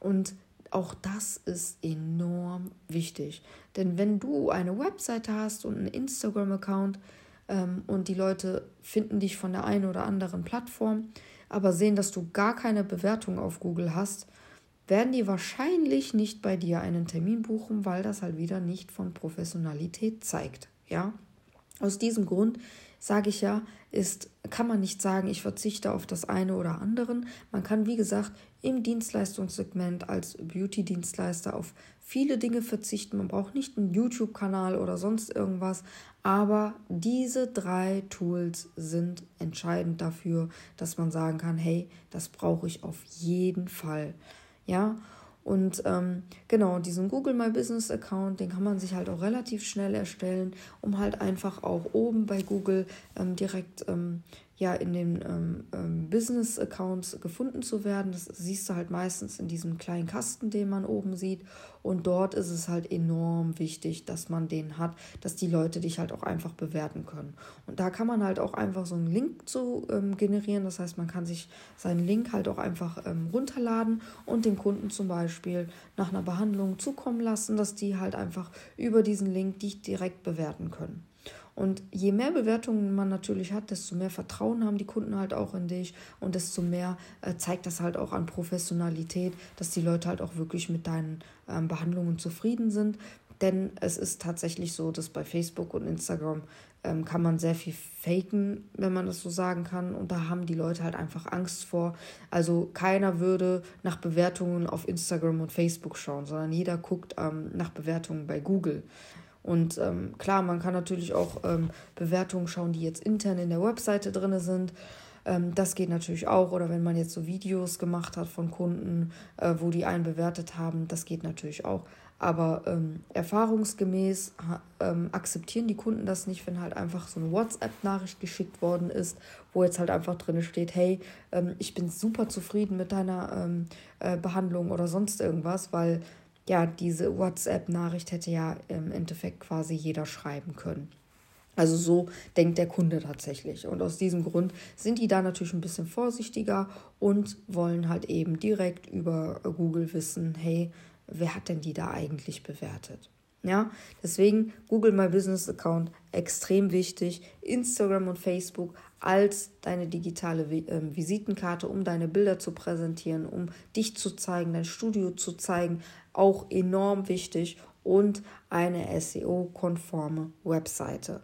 Und 0.00 0.34
auch 0.70 0.94
das 0.94 1.36
ist 1.44 1.78
enorm 1.82 2.70
wichtig. 2.88 3.42
Denn 3.76 3.98
wenn 3.98 4.18
du 4.18 4.50
eine 4.50 4.78
Webseite 4.78 5.32
hast 5.32 5.64
und 5.64 5.76
einen 5.76 5.88
Instagram-Account 5.88 6.98
ähm, 7.48 7.84
und 7.86 8.08
die 8.08 8.14
Leute 8.14 8.66
finden 8.82 9.20
dich 9.20 9.36
von 9.36 9.52
der 9.52 9.64
einen 9.64 9.84
oder 9.84 10.04
anderen 10.06 10.42
Plattform, 10.42 11.10
aber 11.48 11.72
sehen, 11.72 11.96
dass 11.96 12.10
du 12.10 12.30
gar 12.32 12.56
keine 12.56 12.82
Bewertung 12.82 13.38
auf 13.38 13.60
Google 13.60 13.94
hast, 13.94 14.26
werden 14.88 15.12
die 15.12 15.26
wahrscheinlich 15.26 16.14
nicht 16.14 16.42
bei 16.42 16.56
dir 16.56 16.80
einen 16.80 17.06
Termin 17.06 17.42
buchen, 17.42 17.84
weil 17.84 18.02
das 18.02 18.22
halt 18.22 18.36
wieder 18.36 18.60
nicht 18.60 18.90
von 18.90 19.12
Professionalität 19.12 20.24
zeigt. 20.24 20.68
Ja, 20.88 21.12
aus 21.80 21.98
diesem 21.98 22.26
Grund 22.26 22.58
sage 22.98 23.28
ich 23.28 23.40
ja, 23.40 23.62
ist, 23.90 24.30
kann 24.50 24.66
man 24.66 24.80
nicht 24.80 25.00
sagen, 25.00 25.28
ich 25.28 25.42
verzichte 25.42 25.92
auf 25.92 26.06
das 26.06 26.28
eine 26.28 26.56
oder 26.56 26.80
andere. 26.80 27.20
Man 27.52 27.62
kann, 27.62 27.86
wie 27.86 27.96
gesagt, 27.96 28.32
im 28.62 28.82
Dienstleistungssegment 28.82 30.08
als 30.08 30.36
Beauty-Dienstleister 30.38 31.54
auf 31.54 31.72
viele 32.00 32.38
Dinge 32.38 32.62
verzichten. 32.62 33.16
Man 33.16 33.28
braucht 33.28 33.54
nicht 33.54 33.76
einen 33.76 33.92
YouTube-Kanal 33.92 34.76
oder 34.76 34.98
sonst 34.98 35.34
irgendwas. 35.34 35.84
Aber 36.22 36.74
diese 36.88 37.46
drei 37.46 38.02
Tools 38.10 38.70
sind 38.76 39.22
entscheidend 39.38 40.00
dafür, 40.00 40.48
dass 40.76 40.98
man 40.98 41.10
sagen 41.10 41.38
kann, 41.38 41.56
hey, 41.56 41.88
das 42.10 42.28
brauche 42.28 42.66
ich 42.66 42.82
auf 42.82 43.04
jeden 43.20 43.68
Fall. 43.68 44.14
Ja, 44.66 44.96
Und 45.46 45.84
ähm, 45.84 46.24
genau, 46.48 46.80
diesen 46.80 47.08
Google 47.08 47.32
My 47.32 47.50
Business 47.50 47.92
Account, 47.92 48.40
den 48.40 48.48
kann 48.48 48.64
man 48.64 48.80
sich 48.80 48.94
halt 48.94 49.08
auch 49.08 49.22
relativ 49.22 49.62
schnell 49.62 49.94
erstellen, 49.94 50.56
um 50.80 50.98
halt 50.98 51.20
einfach 51.20 51.62
auch 51.62 51.84
oben 51.92 52.26
bei 52.26 52.42
Google 52.42 52.84
ähm, 53.14 53.36
direkt 53.36 53.84
ähm, 53.86 54.24
ja 54.56 54.72
in 54.74 54.92
den 54.92 55.20
ähm, 55.22 55.64
ähm, 55.72 56.10
Business-Accounts 56.10 57.20
gefunden 57.20 57.62
zu 57.62 57.84
werden. 57.84 58.12
Das 58.12 58.24
siehst 58.24 58.68
du 58.68 58.74
halt 58.74 58.90
meistens 58.90 59.38
in 59.38 59.48
diesem 59.48 59.76
kleinen 59.76 60.06
Kasten, 60.06 60.50
den 60.50 60.68
man 60.68 60.86
oben 60.86 61.14
sieht. 61.14 61.42
Und 61.82 62.06
dort 62.06 62.34
ist 62.34 62.50
es 62.50 62.68
halt 62.68 62.90
enorm 62.90 63.58
wichtig, 63.58 64.06
dass 64.06 64.28
man 64.28 64.48
den 64.48 64.78
hat, 64.78 64.96
dass 65.20 65.36
die 65.36 65.46
Leute 65.46 65.78
dich 65.80 65.98
halt 65.98 66.10
auch 66.10 66.22
einfach 66.22 66.52
bewerten 66.52 67.06
können. 67.06 67.34
Und 67.66 67.78
da 67.78 67.90
kann 67.90 68.08
man 68.08 68.24
halt 68.24 68.40
auch 68.40 68.54
einfach 68.54 68.86
so 68.86 68.96
einen 68.96 69.06
Link 69.06 69.48
zu 69.48 69.86
ähm, 69.90 70.16
generieren. 70.16 70.64
Das 70.64 70.80
heißt, 70.80 70.98
man 70.98 71.06
kann 71.06 71.26
sich 71.26 71.48
seinen 71.76 72.04
Link 72.04 72.32
halt 72.32 72.48
auch 72.48 72.58
einfach 72.58 73.06
ähm, 73.06 73.28
runterladen 73.32 74.02
und 74.24 74.46
den 74.46 74.56
Kunden 74.56 74.90
zum 74.90 75.06
Beispiel 75.06 75.68
nach 75.96 76.08
einer 76.08 76.22
Behandlung 76.22 76.78
zukommen 76.78 77.20
lassen, 77.20 77.56
dass 77.56 77.74
die 77.74 77.98
halt 77.98 78.14
einfach 78.16 78.50
über 78.76 79.02
diesen 79.02 79.32
Link 79.32 79.60
dich 79.60 79.82
direkt 79.82 80.22
bewerten 80.24 80.70
können. 80.70 81.05
Und 81.56 81.82
je 81.90 82.12
mehr 82.12 82.30
Bewertungen 82.30 82.94
man 82.94 83.08
natürlich 83.08 83.52
hat, 83.52 83.70
desto 83.70 83.96
mehr 83.96 84.10
Vertrauen 84.10 84.64
haben 84.64 84.76
die 84.76 84.84
Kunden 84.84 85.18
halt 85.18 85.32
auch 85.32 85.54
in 85.54 85.68
dich 85.68 85.94
und 86.20 86.34
desto 86.34 86.60
mehr 86.60 86.98
äh, 87.22 87.34
zeigt 87.36 87.64
das 87.64 87.80
halt 87.80 87.96
auch 87.96 88.12
an 88.12 88.26
Professionalität, 88.26 89.32
dass 89.56 89.70
die 89.70 89.80
Leute 89.80 90.08
halt 90.08 90.20
auch 90.20 90.36
wirklich 90.36 90.68
mit 90.68 90.86
deinen 90.86 91.20
ähm, 91.48 91.66
Behandlungen 91.66 92.18
zufrieden 92.18 92.70
sind. 92.70 92.98
Denn 93.40 93.72
es 93.80 93.96
ist 93.96 94.20
tatsächlich 94.20 94.74
so, 94.74 94.92
dass 94.92 95.08
bei 95.08 95.24
Facebook 95.24 95.74
und 95.74 95.86
Instagram 95.86 96.42
ähm, 96.84 97.04
kann 97.04 97.22
man 97.22 97.38
sehr 97.38 97.54
viel 97.54 97.74
faken, 98.00 98.68
wenn 98.74 98.92
man 98.92 99.06
das 99.06 99.22
so 99.22 99.30
sagen 99.30 99.64
kann. 99.64 99.94
Und 99.94 100.12
da 100.12 100.28
haben 100.28 100.46
die 100.46 100.54
Leute 100.54 100.84
halt 100.84 100.94
einfach 100.94 101.30
Angst 101.32 101.64
vor. 101.64 101.96
Also 102.30 102.70
keiner 102.72 103.18
würde 103.18 103.62
nach 103.82 103.96
Bewertungen 103.96 104.66
auf 104.66 104.88
Instagram 104.88 105.40
und 105.40 105.52
Facebook 105.52 105.96
schauen, 105.96 106.26
sondern 106.26 106.52
jeder 106.52 106.76
guckt 106.76 107.14
ähm, 107.18 107.50
nach 107.54 107.70
Bewertungen 107.70 108.26
bei 108.26 108.40
Google. 108.40 108.82
Und 109.46 109.78
ähm, 109.78 110.14
klar, 110.18 110.42
man 110.42 110.58
kann 110.58 110.74
natürlich 110.74 111.14
auch 111.14 111.42
ähm, 111.44 111.70
Bewertungen 111.94 112.48
schauen, 112.48 112.72
die 112.72 112.82
jetzt 112.82 113.02
intern 113.02 113.38
in 113.38 113.48
der 113.48 113.62
Webseite 113.62 114.10
drin 114.10 114.38
sind. 114.40 114.72
Ähm, 115.24 115.54
das 115.54 115.74
geht 115.74 115.88
natürlich 115.88 116.26
auch. 116.26 116.52
Oder 116.52 116.68
wenn 116.68 116.82
man 116.82 116.96
jetzt 116.96 117.12
so 117.12 117.26
Videos 117.26 117.78
gemacht 117.78 118.16
hat 118.16 118.26
von 118.26 118.50
Kunden, 118.50 119.12
äh, 119.36 119.54
wo 119.58 119.70
die 119.70 119.84
einen 119.84 120.04
bewertet 120.04 120.58
haben, 120.58 120.88
das 120.88 121.04
geht 121.04 121.22
natürlich 121.22 121.64
auch. 121.64 121.84
Aber 122.18 122.62
ähm, 122.66 123.04
erfahrungsgemäß 123.12 124.32
ähm, 124.80 125.10
akzeptieren 125.12 125.68
die 125.68 125.76
Kunden 125.76 126.06
das 126.06 126.26
nicht, 126.26 126.46
wenn 126.46 126.60
halt 126.60 126.74
einfach 126.74 127.08
so 127.08 127.20
eine 127.20 127.30
WhatsApp-Nachricht 127.30 128.20
geschickt 128.20 128.62
worden 128.62 128.88
ist, 128.88 129.18
wo 129.52 129.62
jetzt 129.62 129.78
halt 129.78 129.90
einfach 129.90 130.14
drin 130.16 130.42
steht, 130.42 130.74
hey, 130.74 130.98
ähm, 131.30 131.56
ich 131.58 131.74
bin 131.74 131.90
super 131.90 132.28
zufrieden 132.30 132.78
mit 132.78 132.90
deiner 132.90 133.50
äh, 134.00 134.16
Behandlung 134.16 134.70
oder 134.70 134.88
sonst 134.88 135.20
irgendwas, 135.20 135.74
weil 135.74 136.00
ja, 136.48 136.66
diese 136.66 137.18
WhatsApp-Nachricht 137.18 138.12
hätte 138.12 138.30
ja 138.30 138.56
im 138.68 138.92
Endeffekt 138.92 139.40
quasi 139.40 139.74
jeder 139.74 140.06
schreiben 140.06 140.54
können. 140.56 140.88
Also 141.56 141.76
so 141.76 142.06
denkt 142.36 142.58
der 142.58 142.68
Kunde 142.68 143.00
tatsächlich. 143.00 143.66
Und 143.66 143.80
aus 143.80 143.96
diesem 143.96 144.22
Grund 144.24 144.52
sind 144.76 144.98
die 144.98 145.08
da 145.08 145.22
natürlich 145.22 145.54
ein 145.54 145.62
bisschen 145.62 145.86
vorsichtiger 145.86 146.68
und 146.98 147.38
wollen 147.48 147.88
halt 147.88 148.04
eben 148.04 148.38
direkt 148.38 148.86
über 148.86 149.40
Google 149.42 149.92
wissen, 149.94 150.34
hey, 150.34 150.70
wer 151.06 151.34
hat 151.34 151.48
denn 151.48 151.62
die 151.62 151.72
da 151.72 151.90
eigentlich 151.90 152.42
bewertet? 152.42 153.10
Ja, 153.46 153.70
deswegen 154.02 154.52
Google 154.66 154.90
My 154.90 155.08
Business 155.08 155.48
Account 155.48 155.92
extrem 156.10 156.72
wichtig. 156.72 157.22
Instagram 157.42 158.08
und 158.08 158.18
Facebook 158.18 158.74
als 158.98 159.52
deine 159.60 159.86
digitale 159.86 160.42
ähm, 160.42 160.96
Visitenkarte, 160.96 161.68
um 161.68 161.84
deine 161.84 162.08
Bilder 162.08 162.40
zu 162.40 162.50
präsentieren, 162.50 163.24
um 163.24 163.50
dich 163.76 163.96
zu 163.96 164.16
zeigen, 164.16 164.52
dein 164.52 164.64
Studio 164.64 165.12
zu 165.12 165.34
zeigen, 165.34 165.82
auch 166.12 166.50
enorm 166.50 167.08
wichtig 167.08 167.58
und 167.84 168.24
eine 168.50 169.00
SEO-konforme 169.00 170.32
Webseite. 170.42 171.22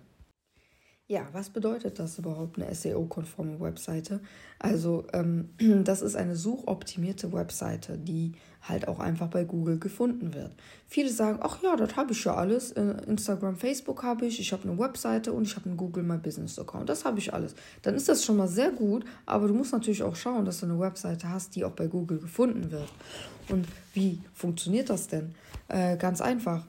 Ja, 1.08 1.28
was 1.32 1.50
bedeutet 1.50 1.98
das 1.98 2.18
überhaupt, 2.18 2.58
eine 2.58 2.74
SEO-konforme 2.74 3.60
Webseite? 3.60 4.20
Also, 4.58 5.04
ähm, 5.12 5.50
das 5.84 6.00
ist 6.00 6.14
eine 6.14 6.36
suchoptimierte 6.36 7.32
Webseite, 7.32 7.98
die 7.98 8.32
halt 8.62 8.86
auch 8.86 9.00
einfach 9.00 9.26
bei 9.26 9.42
Google 9.44 9.78
gefunden 9.78 10.32
wird. 10.34 10.52
Viele 10.86 11.10
sagen, 11.10 11.40
ach 11.42 11.60
ja, 11.62 11.74
das 11.74 11.96
habe 11.96 12.12
ich 12.12 12.24
ja 12.24 12.36
alles. 12.36 12.70
Instagram, 12.72 13.56
Facebook 13.56 14.04
habe 14.04 14.26
ich, 14.26 14.38
ich 14.38 14.52
habe 14.52 14.68
eine 14.68 14.78
Webseite 14.78 15.32
und 15.32 15.42
ich 15.42 15.56
habe 15.56 15.66
einen 15.66 15.76
Google 15.76 16.04
My 16.04 16.16
Business 16.16 16.58
Account. 16.58 16.88
Das 16.88 17.04
habe 17.04 17.18
ich 17.18 17.34
alles. 17.34 17.56
Dann 17.82 17.96
ist 17.96 18.08
das 18.08 18.24
schon 18.24 18.36
mal 18.36 18.48
sehr 18.48 18.70
gut, 18.70 19.04
aber 19.26 19.48
du 19.48 19.54
musst 19.54 19.72
natürlich 19.72 20.04
auch 20.04 20.14
schauen, 20.14 20.44
dass 20.44 20.60
du 20.60 20.66
eine 20.66 20.78
Webseite 20.78 21.28
hast, 21.28 21.56
die 21.56 21.64
auch 21.64 21.72
bei 21.72 21.88
Google 21.88 22.20
gefunden 22.20 22.70
wird. 22.70 22.88
Und 23.48 23.66
wie 23.94 24.20
funktioniert 24.32 24.88
das 24.88 25.08
denn? 25.08 25.34
Äh, 25.66 25.96
ganz 25.96 26.20
einfach. 26.20 26.64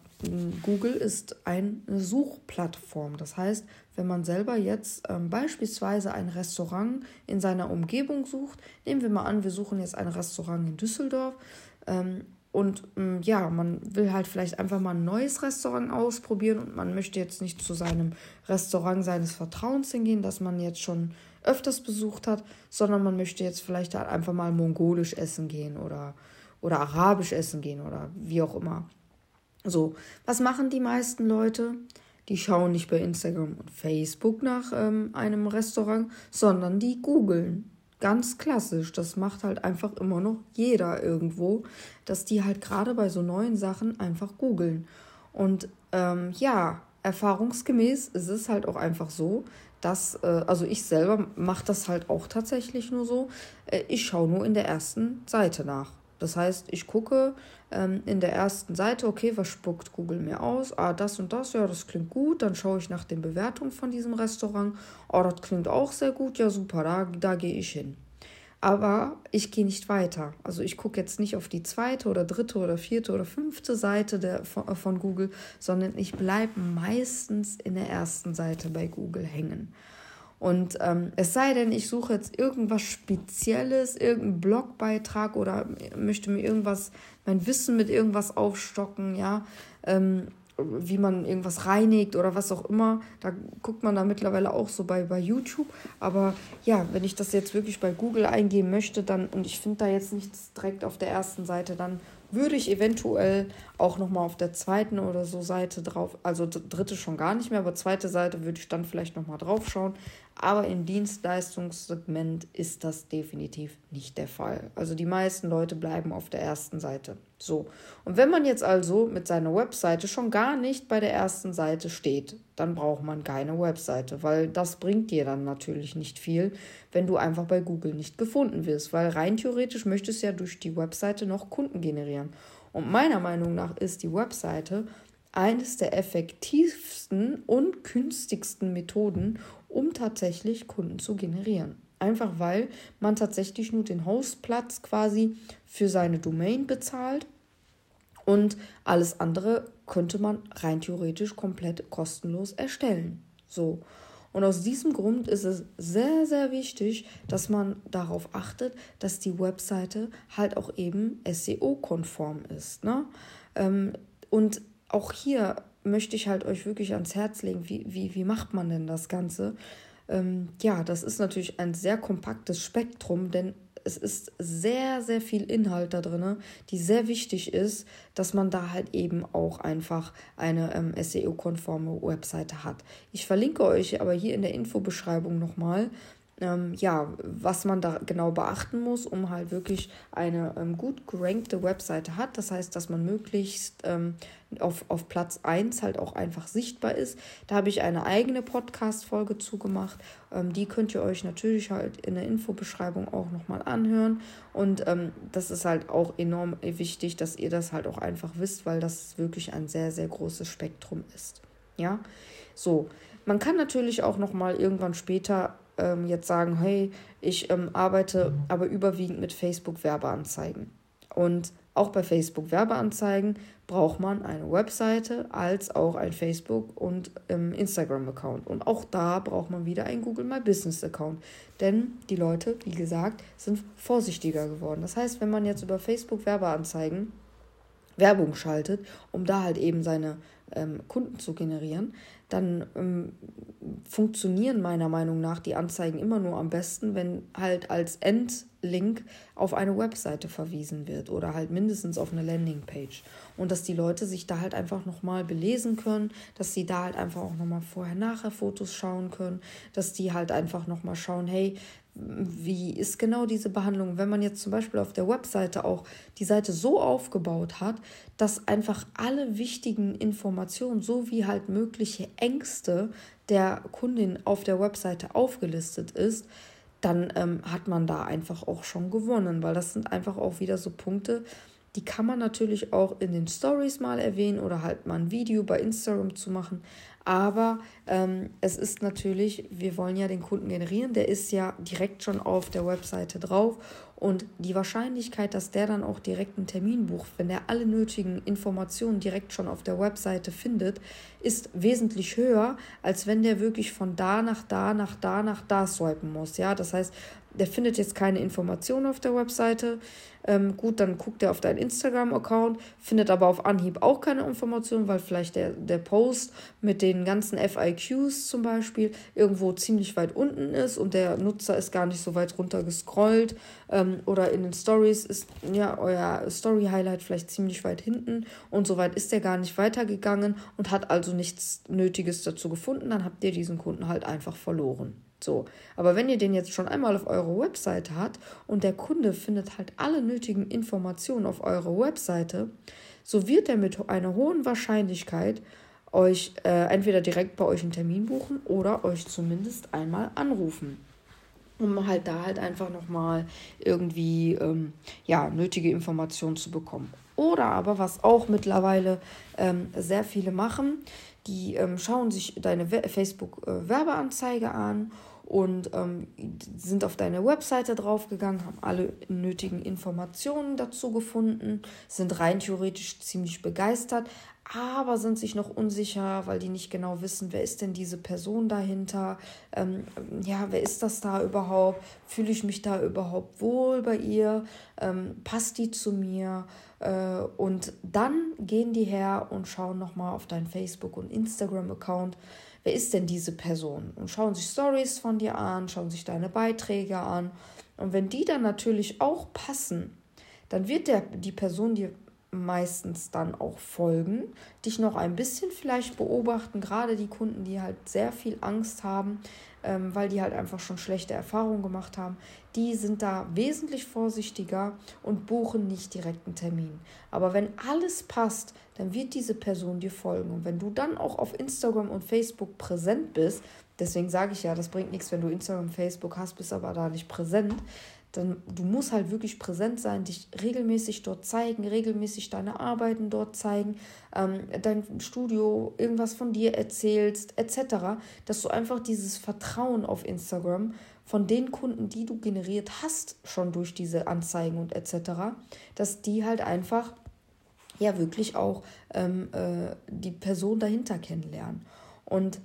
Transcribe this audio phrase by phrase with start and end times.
[0.61, 3.17] Google ist eine Suchplattform.
[3.17, 3.65] Das heißt,
[3.95, 9.23] wenn man selber jetzt ähm, beispielsweise ein Restaurant in seiner Umgebung sucht, nehmen wir mal
[9.23, 11.35] an, wir suchen jetzt ein Restaurant in Düsseldorf
[11.87, 16.75] ähm, und ähm, ja, man will halt vielleicht einfach mal ein neues Restaurant ausprobieren und
[16.75, 18.13] man möchte jetzt nicht zu seinem
[18.47, 21.11] Restaurant seines Vertrauens hingehen, das man jetzt schon
[21.43, 26.13] öfters besucht hat, sondern man möchte jetzt vielleicht halt einfach mal mongolisch essen gehen oder
[26.61, 28.87] oder arabisch essen gehen oder wie auch immer.
[29.65, 31.75] So, was machen die meisten Leute?
[32.29, 37.69] Die schauen nicht bei Instagram und Facebook nach ähm, einem Restaurant, sondern die googeln.
[37.99, 38.91] Ganz klassisch.
[38.91, 41.63] Das macht halt einfach immer noch jeder irgendwo,
[42.05, 44.87] dass die halt gerade bei so neuen Sachen einfach googeln.
[45.31, 49.43] Und ähm, ja, erfahrungsgemäß ist es halt auch einfach so,
[49.81, 53.29] dass, äh, also ich selber mache das halt auch tatsächlich nur so,
[53.67, 55.91] äh, ich schaue nur in der ersten Seite nach.
[56.19, 57.33] Das heißt, ich gucke
[57.73, 60.77] ähm, in der ersten Seite, okay, was spuckt Google mir aus?
[60.77, 62.41] Ah, das und das, ja, das klingt gut.
[62.41, 64.75] Dann schaue ich nach den Bewertungen von diesem Restaurant.
[65.11, 66.37] Oh, das klingt auch sehr gut.
[66.37, 67.97] Ja, super, da, da gehe ich hin.
[68.61, 70.33] Aber ich gehe nicht weiter.
[70.41, 74.19] Also ich gucke jetzt nicht auf die zweite oder dritte oder vierte oder fünfte Seite
[74.19, 79.25] der, von, äh, von Google, sondern ich bleibe meistens in der ersten Seite bei Google
[79.25, 79.73] hängen.
[80.43, 86.41] Und ähm, es sei denn, ich suche jetzt irgendwas Spezielles, irgendeinen Blogbeitrag oder möchte mir
[86.41, 86.91] irgendwas,
[87.25, 89.45] mein Wissen mit irgendwas aufstocken, ja,
[89.83, 92.99] ähm, wie man irgendwas reinigt oder was auch immer.
[93.21, 93.31] Da
[93.61, 95.67] guckt man da mittlerweile auch so bei, bei YouTube.
[96.01, 96.33] Aber
[96.65, 99.87] ja, wenn ich das jetzt wirklich bei Google eingeben möchte, dann und ich finde da
[99.87, 102.01] jetzt nichts direkt auf der ersten Seite, dann
[102.33, 103.47] würde ich eventuell
[103.77, 107.59] auch nochmal auf der zweiten oder so Seite drauf, also dritte schon gar nicht mehr,
[107.59, 109.93] aber zweite Seite würde ich dann vielleicht nochmal drauf schauen.
[110.35, 114.71] Aber im Dienstleistungssegment ist das definitiv nicht der Fall.
[114.75, 117.17] Also die meisten Leute bleiben auf der ersten Seite.
[117.37, 117.67] So.
[118.03, 121.89] Und wenn man jetzt also mit seiner Webseite schon gar nicht bei der ersten Seite
[121.89, 126.53] steht, dann braucht man keine Webseite, weil das bringt dir dann natürlich nicht viel,
[126.91, 130.59] wenn du einfach bei Google nicht gefunden wirst, weil rein theoretisch möchtest du ja durch
[130.59, 132.33] die Webseite noch Kunden generieren.
[132.71, 134.85] Und meiner Meinung nach ist die Webseite
[135.33, 141.75] eines der effektivsten und günstigsten Methoden, um tatsächlich Kunden zu generieren.
[141.99, 145.35] Einfach weil man tatsächlich nur den Hostplatz quasi
[145.65, 147.25] für seine Domain bezahlt
[148.25, 153.21] Und alles andere könnte man rein theoretisch komplett kostenlos erstellen.
[153.47, 153.79] So.
[154.31, 159.39] Und aus diesem Grund ist es sehr, sehr wichtig, dass man darauf achtet, dass die
[159.39, 162.83] Webseite halt auch eben SEO-konform ist.
[162.83, 163.05] Ne?
[163.55, 163.93] Ähm,
[164.29, 168.53] und auch hier möchte ich halt euch wirklich ans Herz legen, wie, wie, wie macht
[168.53, 169.55] man denn das Ganze?
[170.07, 173.53] Ähm, ja, das ist natürlich ein sehr kompaktes Spektrum, denn
[173.85, 176.37] es ist sehr, sehr viel Inhalt da drin,
[176.69, 177.85] die sehr wichtig ist,
[178.15, 182.77] dass man da halt eben auch einfach eine ähm, SEO-konforme Webseite hat.
[183.11, 185.89] Ich verlinke euch aber hier in der Infobeschreibung nochmal
[186.41, 191.63] ähm, ja, was man da genau beachten muss, um halt wirklich eine ähm, gut gerankte
[191.63, 192.37] Webseite hat.
[192.37, 194.15] Das heißt, dass man möglichst ähm,
[194.61, 197.17] auf, auf Platz 1 halt auch einfach sichtbar ist.
[197.47, 199.99] Da habe ich eine eigene Podcast-Folge zugemacht.
[200.31, 204.21] Ähm, die könnt ihr euch natürlich halt in der Infobeschreibung auch nochmal anhören.
[204.53, 208.65] Und ähm, das ist halt auch enorm wichtig, dass ihr das halt auch einfach wisst,
[208.65, 211.41] weil das wirklich ein sehr, sehr großes Spektrum ist.
[211.77, 211.99] Ja,
[212.55, 212.89] so.
[213.25, 216.91] Man kann natürlich auch nochmal irgendwann später ähm, jetzt sagen, hey,
[217.21, 220.71] ich ähm, arbeite aber überwiegend mit Facebook-Werbeanzeigen.
[221.15, 228.45] Und auch bei Facebook-Werbeanzeigen braucht man eine Webseite als auch ein Facebook- und ähm, Instagram-Account.
[228.45, 231.23] Und auch da braucht man wieder einen Google My Business-Account.
[231.59, 234.81] Denn die Leute, wie gesagt, sind vorsichtiger geworden.
[234.81, 237.11] Das heißt, wenn man jetzt über Facebook-Werbeanzeigen
[237.95, 240.17] Werbung schaltet, um da halt eben seine
[240.55, 241.93] ähm, Kunden zu generieren,
[242.29, 243.13] dann ähm,
[243.87, 247.97] funktionieren meiner Meinung nach die Anzeigen immer nur am besten, wenn halt als
[248.63, 249.03] Endlink
[249.35, 253.03] auf eine Webseite verwiesen wird oder halt mindestens auf eine Landingpage.
[253.37, 256.95] Und dass die Leute sich da halt einfach nochmal belesen können, dass sie da halt
[256.95, 259.41] einfach auch nochmal vorher-nachher Fotos schauen können,
[259.73, 261.55] dass die halt einfach nochmal schauen, hey,
[261.95, 265.83] wie ist genau diese Behandlung, wenn man jetzt zum Beispiel auf der Webseite auch
[266.17, 267.75] die Seite so aufgebaut hat,
[268.17, 272.89] dass einfach alle wichtigen Informationen sowie halt mögliche Ängste
[273.29, 276.25] der Kundin auf der Webseite aufgelistet ist,
[276.83, 280.57] dann ähm, hat man da einfach auch schon gewonnen, weil das sind einfach auch wieder
[280.57, 281.23] so Punkte,
[281.75, 285.43] die kann man natürlich auch in den Stories mal erwähnen oder halt mal ein Video
[285.43, 286.61] bei Instagram zu machen.
[287.05, 292.03] Aber ähm, es ist natürlich, wir wollen ja den Kunden generieren, der ist ja direkt
[292.03, 293.57] schon auf der Webseite drauf.
[294.03, 298.21] Und die Wahrscheinlichkeit, dass der dann auch direkt einen Termin bucht, wenn er alle nötigen
[298.25, 300.81] Informationen direkt schon auf der Webseite findet,
[301.21, 305.65] ist wesentlich höher, als wenn der wirklich von da nach da, nach da, nach da
[305.65, 306.35] swipen muss.
[306.35, 306.93] Ja, das heißt,
[307.33, 309.79] der findet jetzt keine Informationen auf der Webseite.
[310.25, 314.87] Ähm, gut, dann guckt er auf deinen Instagram-Account, findet aber auf Anhieb auch keine Informationen,
[314.87, 320.53] weil vielleicht der, der Post mit den ganzen FIQs zum Beispiel irgendwo ziemlich weit unten
[320.53, 323.35] ist und der Nutzer ist gar nicht so weit runter gescrollt.
[323.69, 328.77] Ähm, oder in den Stories ist ja euer Story-Highlight vielleicht ziemlich weit hinten und so
[328.77, 332.91] weit ist der gar nicht weitergegangen und hat also nichts Nötiges dazu gefunden.
[332.91, 334.93] Dann habt ihr diesen Kunden halt einfach verloren.
[335.23, 339.13] So, aber wenn ihr den jetzt schon einmal auf eurer Webseite habt und der Kunde
[339.13, 342.49] findet halt alle nötigen Informationen auf eurer Webseite,
[343.03, 345.41] so wird er mit einer hohen Wahrscheinlichkeit
[345.91, 350.77] euch äh, entweder direkt bei euch einen Termin buchen oder euch zumindest einmal anrufen
[351.59, 353.25] um halt da halt einfach nochmal
[353.59, 354.73] irgendwie ähm,
[355.05, 356.91] ja, nötige Informationen zu bekommen.
[357.15, 358.99] Oder aber, was auch mittlerweile
[359.37, 360.79] ähm, sehr viele machen,
[361.27, 364.91] die ähm, schauen sich deine Facebook-Werbeanzeige äh, an
[365.25, 366.07] und ähm,
[366.55, 373.41] sind auf deine Webseite draufgegangen, haben alle nötigen Informationen dazu gefunden, sind rein theoretisch ziemlich
[373.41, 374.09] begeistert,
[374.53, 378.49] aber sind sich noch unsicher, weil die nicht genau wissen, wer ist denn diese Person
[378.49, 379.17] dahinter,
[379.55, 379.85] ähm,
[380.21, 384.43] ja, wer ist das da überhaupt, fühle ich mich da überhaupt wohl bei ihr,
[384.81, 386.45] ähm, passt die zu mir
[386.79, 392.17] äh, und dann gehen die her und schauen nochmal auf deinen Facebook- und Instagram-Account,
[392.63, 393.91] wer ist denn diese Person?
[393.95, 397.31] Und schauen sich Stories von dir an, schauen sich deine Beiträge an.
[397.77, 399.97] Und wenn die dann natürlich auch passen,
[400.49, 401.93] dann wird der, die Person dir
[402.33, 404.23] meistens dann auch folgen,
[404.65, 409.19] dich noch ein bisschen vielleicht beobachten, gerade die Kunden, die halt sehr viel Angst haben,
[409.63, 412.17] ähm, weil die halt einfach schon schlechte Erfahrungen gemacht haben,
[412.55, 416.79] die sind da wesentlich vorsichtiger und buchen nicht direkt einen Termin.
[417.11, 420.31] Aber wenn alles passt, dann wird diese Person dir folgen.
[420.31, 423.43] Und wenn du dann auch auf Instagram und Facebook präsent bist,
[423.79, 426.89] deswegen sage ich ja, das bringt nichts, wenn du Instagram, Facebook hast, bist aber da
[426.89, 427.55] nicht präsent,
[428.13, 433.35] dann du musst halt wirklich präsent sein, dich regelmäßig dort zeigen, regelmäßig deine Arbeiten dort
[433.35, 433.75] zeigen,
[434.15, 440.75] ähm, dein Studio, irgendwas von dir erzählst, etc., dass du einfach dieses Vertrauen auf Instagram
[441.05, 445.33] von den Kunden, die du generiert hast, schon durch diese Anzeigen und etc.,
[445.75, 446.93] dass die halt einfach
[447.79, 448.61] ja wirklich auch
[448.93, 451.65] ähm, äh, die Person dahinter kennenlernen.
[452.05, 452.39] Und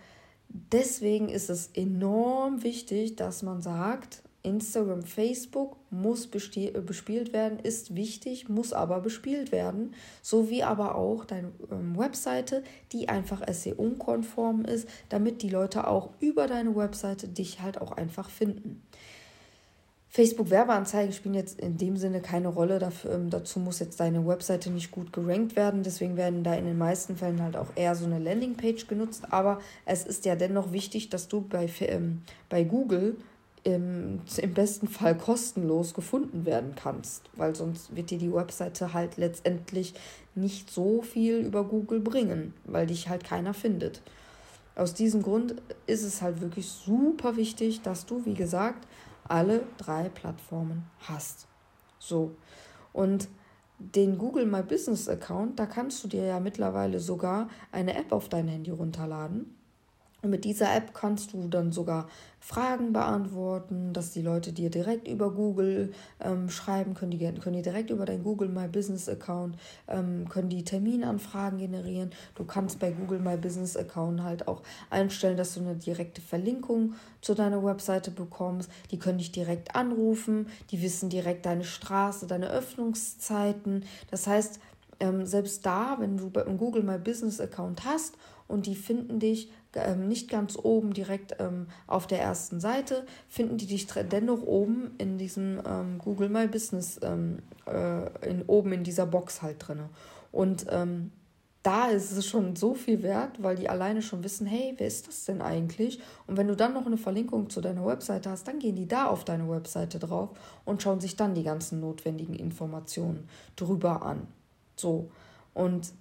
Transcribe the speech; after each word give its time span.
deswegen 0.48 1.28
ist 1.28 1.50
es 1.50 1.68
enorm 1.74 2.62
wichtig, 2.62 3.16
dass 3.16 3.42
man 3.42 3.60
sagt, 3.60 4.22
Instagram, 4.42 5.02
Facebook 5.02 5.76
muss 5.90 6.26
bespielt 6.28 7.32
werden, 7.32 7.58
ist 7.58 7.94
wichtig, 7.94 8.48
muss 8.48 8.72
aber 8.72 9.00
bespielt 9.00 9.52
werden, 9.52 9.94
sowie 10.22 10.62
aber 10.62 10.94
auch 10.94 11.24
deine 11.24 11.50
ähm, 11.70 11.98
Webseite, 11.98 12.62
die 12.92 13.08
einfach 13.08 13.42
SEO-konform 13.50 14.64
ist, 14.64 14.88
damit 15.08 15.42
die 15.42 15.50
Leute 15.50 15.86
auch 15.86 16.10
über 16.20 16.46
deine 16.46 16.76
Webseite 16.76 17.28
dich 17.28 17.60
halt 17.60 17.80
auch 17.80 17.92
einfach 17.92 18.30
finden. 18.30 18.82
Facebook-Werbeanzeigen 20.10 21.12
spielen 21.12 21.34
jetzt 21.34 21.60
in 21.60 21.76
dem 21.76 21.96
Sinne 21.96 22.20
keine 22.20 22.48
Rolle. 22.48 22.78
Dafür, 22.78 23.12
ähm, 23.12 23.30
dazu 23.30 23.60
muss 23.60 23.78
jetzt 23.78 24.00
deine 24.00 24.26
Webseite 24.26 24.70
nicht 24.70 24.90
gut 24.90 25.12
gerankt 25.12 25.54
werden. 25.54 25.82
Deswegen 25.82 26.16
werden 26.16 26.42
da 26.42 26.54
in 26.54 26.64
den 26.64 26.78
meisten 26.78 27.16
Fällen 27.16 27.42
halt 27.42 27.56
auch 27.56 27.68
eher 27.74 27.94
so 27.94 28.06
eine 28.06 28.18
Landingpage 28.18 28.86
genutzt. 28.86 29.24
Aber 29.30 29.60
es 29.84 30.04
ist 30.04 30.24
ja 30.24 30.34
dennoch 30.34 30.72
wichtig, 30.72 31.10
dass 31.10 31.28
du 31.28 31.42
bei, 31.42 31.68
ähm, 31.80 32.22
bei 32.48 32.64
Google 32.64 33.16
im, 33.74 34.20
im 34.36 34.54
besten 34.54 34.88
Fall 34.88 35.16
kostenlos 35.16 35.94
gefunden 35.94 36.46
werden 36.46 36.74
kannst, 36.74 37.28
weil 37.36 37.54
sonst 37.54 37.94
wird 37.94 38.10
dir 38.10 38.18
die 38.18 38.32
Webseite 38.32 38.94
halt 38.94 39.16
letztendlich 39.16 39.94
nicht 40.34 40.70
so 40.70 41.02
viel 41.02 41.38
über 41.38 41.64
Google 41.64 42.00
bringen, 42.00 42.54
weil 42.64 42.86
dich 42.86 43.08
halt 43.08 43.24
keiner 43.24 43.54
findet. 43.54 44.02
Aus 44.74 44.94
diesem 44.94 45.22
Grund 45.22 45.56
ist 45.86 46.02
es 46.02 46.22
halt 46.22 46.40
wirklich 46.40 46.68
super 46.68 47.36
wichtig, 47.36 47.82
dass 47.82 48.06
du, 48.06 48.24
wie 48.24 48.34
gesagt, 48.34 48.86
alle 49.26 49.62
drei 49.76 50.08
Plattformen 50.08 50.84
hast. 51.00 51.46
So. 51.98 52.34
Und 52.92 53.28
den 53.78 54.18
Google 54.18 54.46
My 54.46 54.62
Business 54.62 55.08
Account, 55.08 55.58
da 55.58 55.66
kannst 55.66 56.02
du 56.02 56.08
dir 56.08 56.24
ja 56.24 56.40
mittlerweile 56.40 57.00
sogar 57.00 57.48
eine 57.70 57.96
App 57.96 58.12
auf 58.12 58.28
dein 58.28 58.48
Handy 58.48 58.70
runterladen 58.70 59.57
und 60.28 60.32
mit 60.32 60.44
dieser 60.44 60.76
App 60.76 60.92
kannst 60.92 61.32
du 61.32 61.48
dann 61.48 61.72
sogar 61.72 62.06
Fragen 62.38 62.92
beantworten, 62.92 63.94
dass 63.94 64.12
die 64.12 64.20
Leute 64.20 64.52
dir 64.52 64.68
direkt 64.68 65.08
über 65.08 65.32
Google 65.32 65.92
ähm, 66.20 66.50
schreiben 66.50 66.92
können. 66.92 67.12
Die 67.12 67.18
können 67.18 67.56
die 67.56 67.62
direkt 67.62 67.88
über 67.88 68.04
dein 68.04 68.22
Google 68.22 68.50
My 68.50 68.68
Business 68.68 69.08
Account, 69.08 69.56
ähm, 69.88 70.28
können 70.28 70.50
die 70.50 70.64
Terminanfragen 70.64 71.58
generieren. 71.58 72.10
Du 72.34 72.44
kannst 72.44 72.78
bei 72.78 72.90
Google 72.90 73.20
My 73.20 73.38
Business 73.38 73.74
Account 73.74 74.22
halt 74.22 74.48
auch 74.48 74.62
einstellen, 74.90 75.38
dass 75.38 75.54
du 75.54 75.60
eine 75.60 75.76
direkte 75.76 76.20
Verlinkung 76.20 76.92
zu 77.22 77.34
deiner 77.34 77.64
Webseite 77.64 78.10
bekommst. 78.10 78.70
Die 78.90 78.98
können 78.98 79.16
dich 79.16 79.32
direkt 79.32 79.74
anrufen. 79.74 80.48
Die 80.70 80.82
wissen 80.82 81.08
direkt 81.08 81.46
deine 81.46 81.64
Straße, 81.64 82.26
deine 82.26 82.50
Öffnungszeiten. 82.50 83.86
Das 84.10 84.26
heißt, 84.26 84.60
ähm, 85.00 85.24
selbst 85.24 85.64
da, 85.64 85.96
wenn 86.00 86.18
du 86.18 86.30
einen 86.38 86.58
Google 86.58 86.82
My 86.82 86.98
Business 86.98 87.40
Account 87.40 87.86
hast 87.86 88.18
und 88.46 88.66
die 88.66 88.74
finden 88.74 89.20
dich 89.20 89.50
ähm, 89.86 90.08
nicht 90.08 90.28
ganz 90.28 90.56
oben 90.56 90.92
direkt 90.92 91.36
ähm, 91.38 91.66
auf 91.86 92.06
der 92.06 92.20
ersten 92.20 92.60
Seite, 92.60 93.06
finden 93.28 93.56
die 93.56 93.66
dich 93.66 93.86
dennoch 93.86 94.42
oben 94.42 94.92
in 94.98 95.18
diesem 95.18 95.60
ähm, 95.66 95.98
Google 95.98 96.28
My 96.28 96.46
Business, 96.46 97.00
ähm, 97.02 97.38
äh, 97.66 98.28
in, 98.28 98.42
oben 98.46 98.72
in 98.72 98.84
dieser 98.84 99.06
Box 99.06 99.42
halt 99.42 99.56
drin. 99.66 99.82
Und 100.32 100.66
ähm, 100.70 101.12
da 101.62 101.88
ist 101.88 102.12
es 102.12 102.26
schon 102.26 102.56
so 102.56 102.74
viel 102.74 103.02
wert, 103.02 103.42
weil 103.42 103.56
die 103.56 103.68
alleine 103.68 104.00
schon 104.00 104.22
wissen, 104.22 104.46
hey, 104.46 104.74
wer 104.76 104.86
ist 104.86 105.08
das 105.08 105.24
denn 105.24 105.42
eigentlich? 105.42 106.00
Und 106.26 106.36
wenn 106.36 106.48
du 106.48 106.56
dann 106.56 106.72
noch 106.72 106.86
eine 106.86 106.96
Verlinkung 106.96 107.50
zu 107.50 107.60
deiner 107.60 107.84
Webseite 107.84 108.30
hast, 108.30 108.46
dann 108.46 108.58
gehen 108.58 108.76
die 108.76 108.86
da 108.86 109.06
auf 109.06 109.24
deine 109.24 109.48
Webseite 109.50 109.98
drauf 109.98 110.30
und 110.64 110.82
schauen 110.82 111.00
sich 111.00 111.16
dann 111.16 111.34
die 111.34 111.42
ganzen 111.42 111.80
notwendigen 111.80 112.34
Informationen 112.34 113.28
drüber 113.56 114.02
an. 114.02 114.28
So. 114.76 115.10
Und 115.52 115.92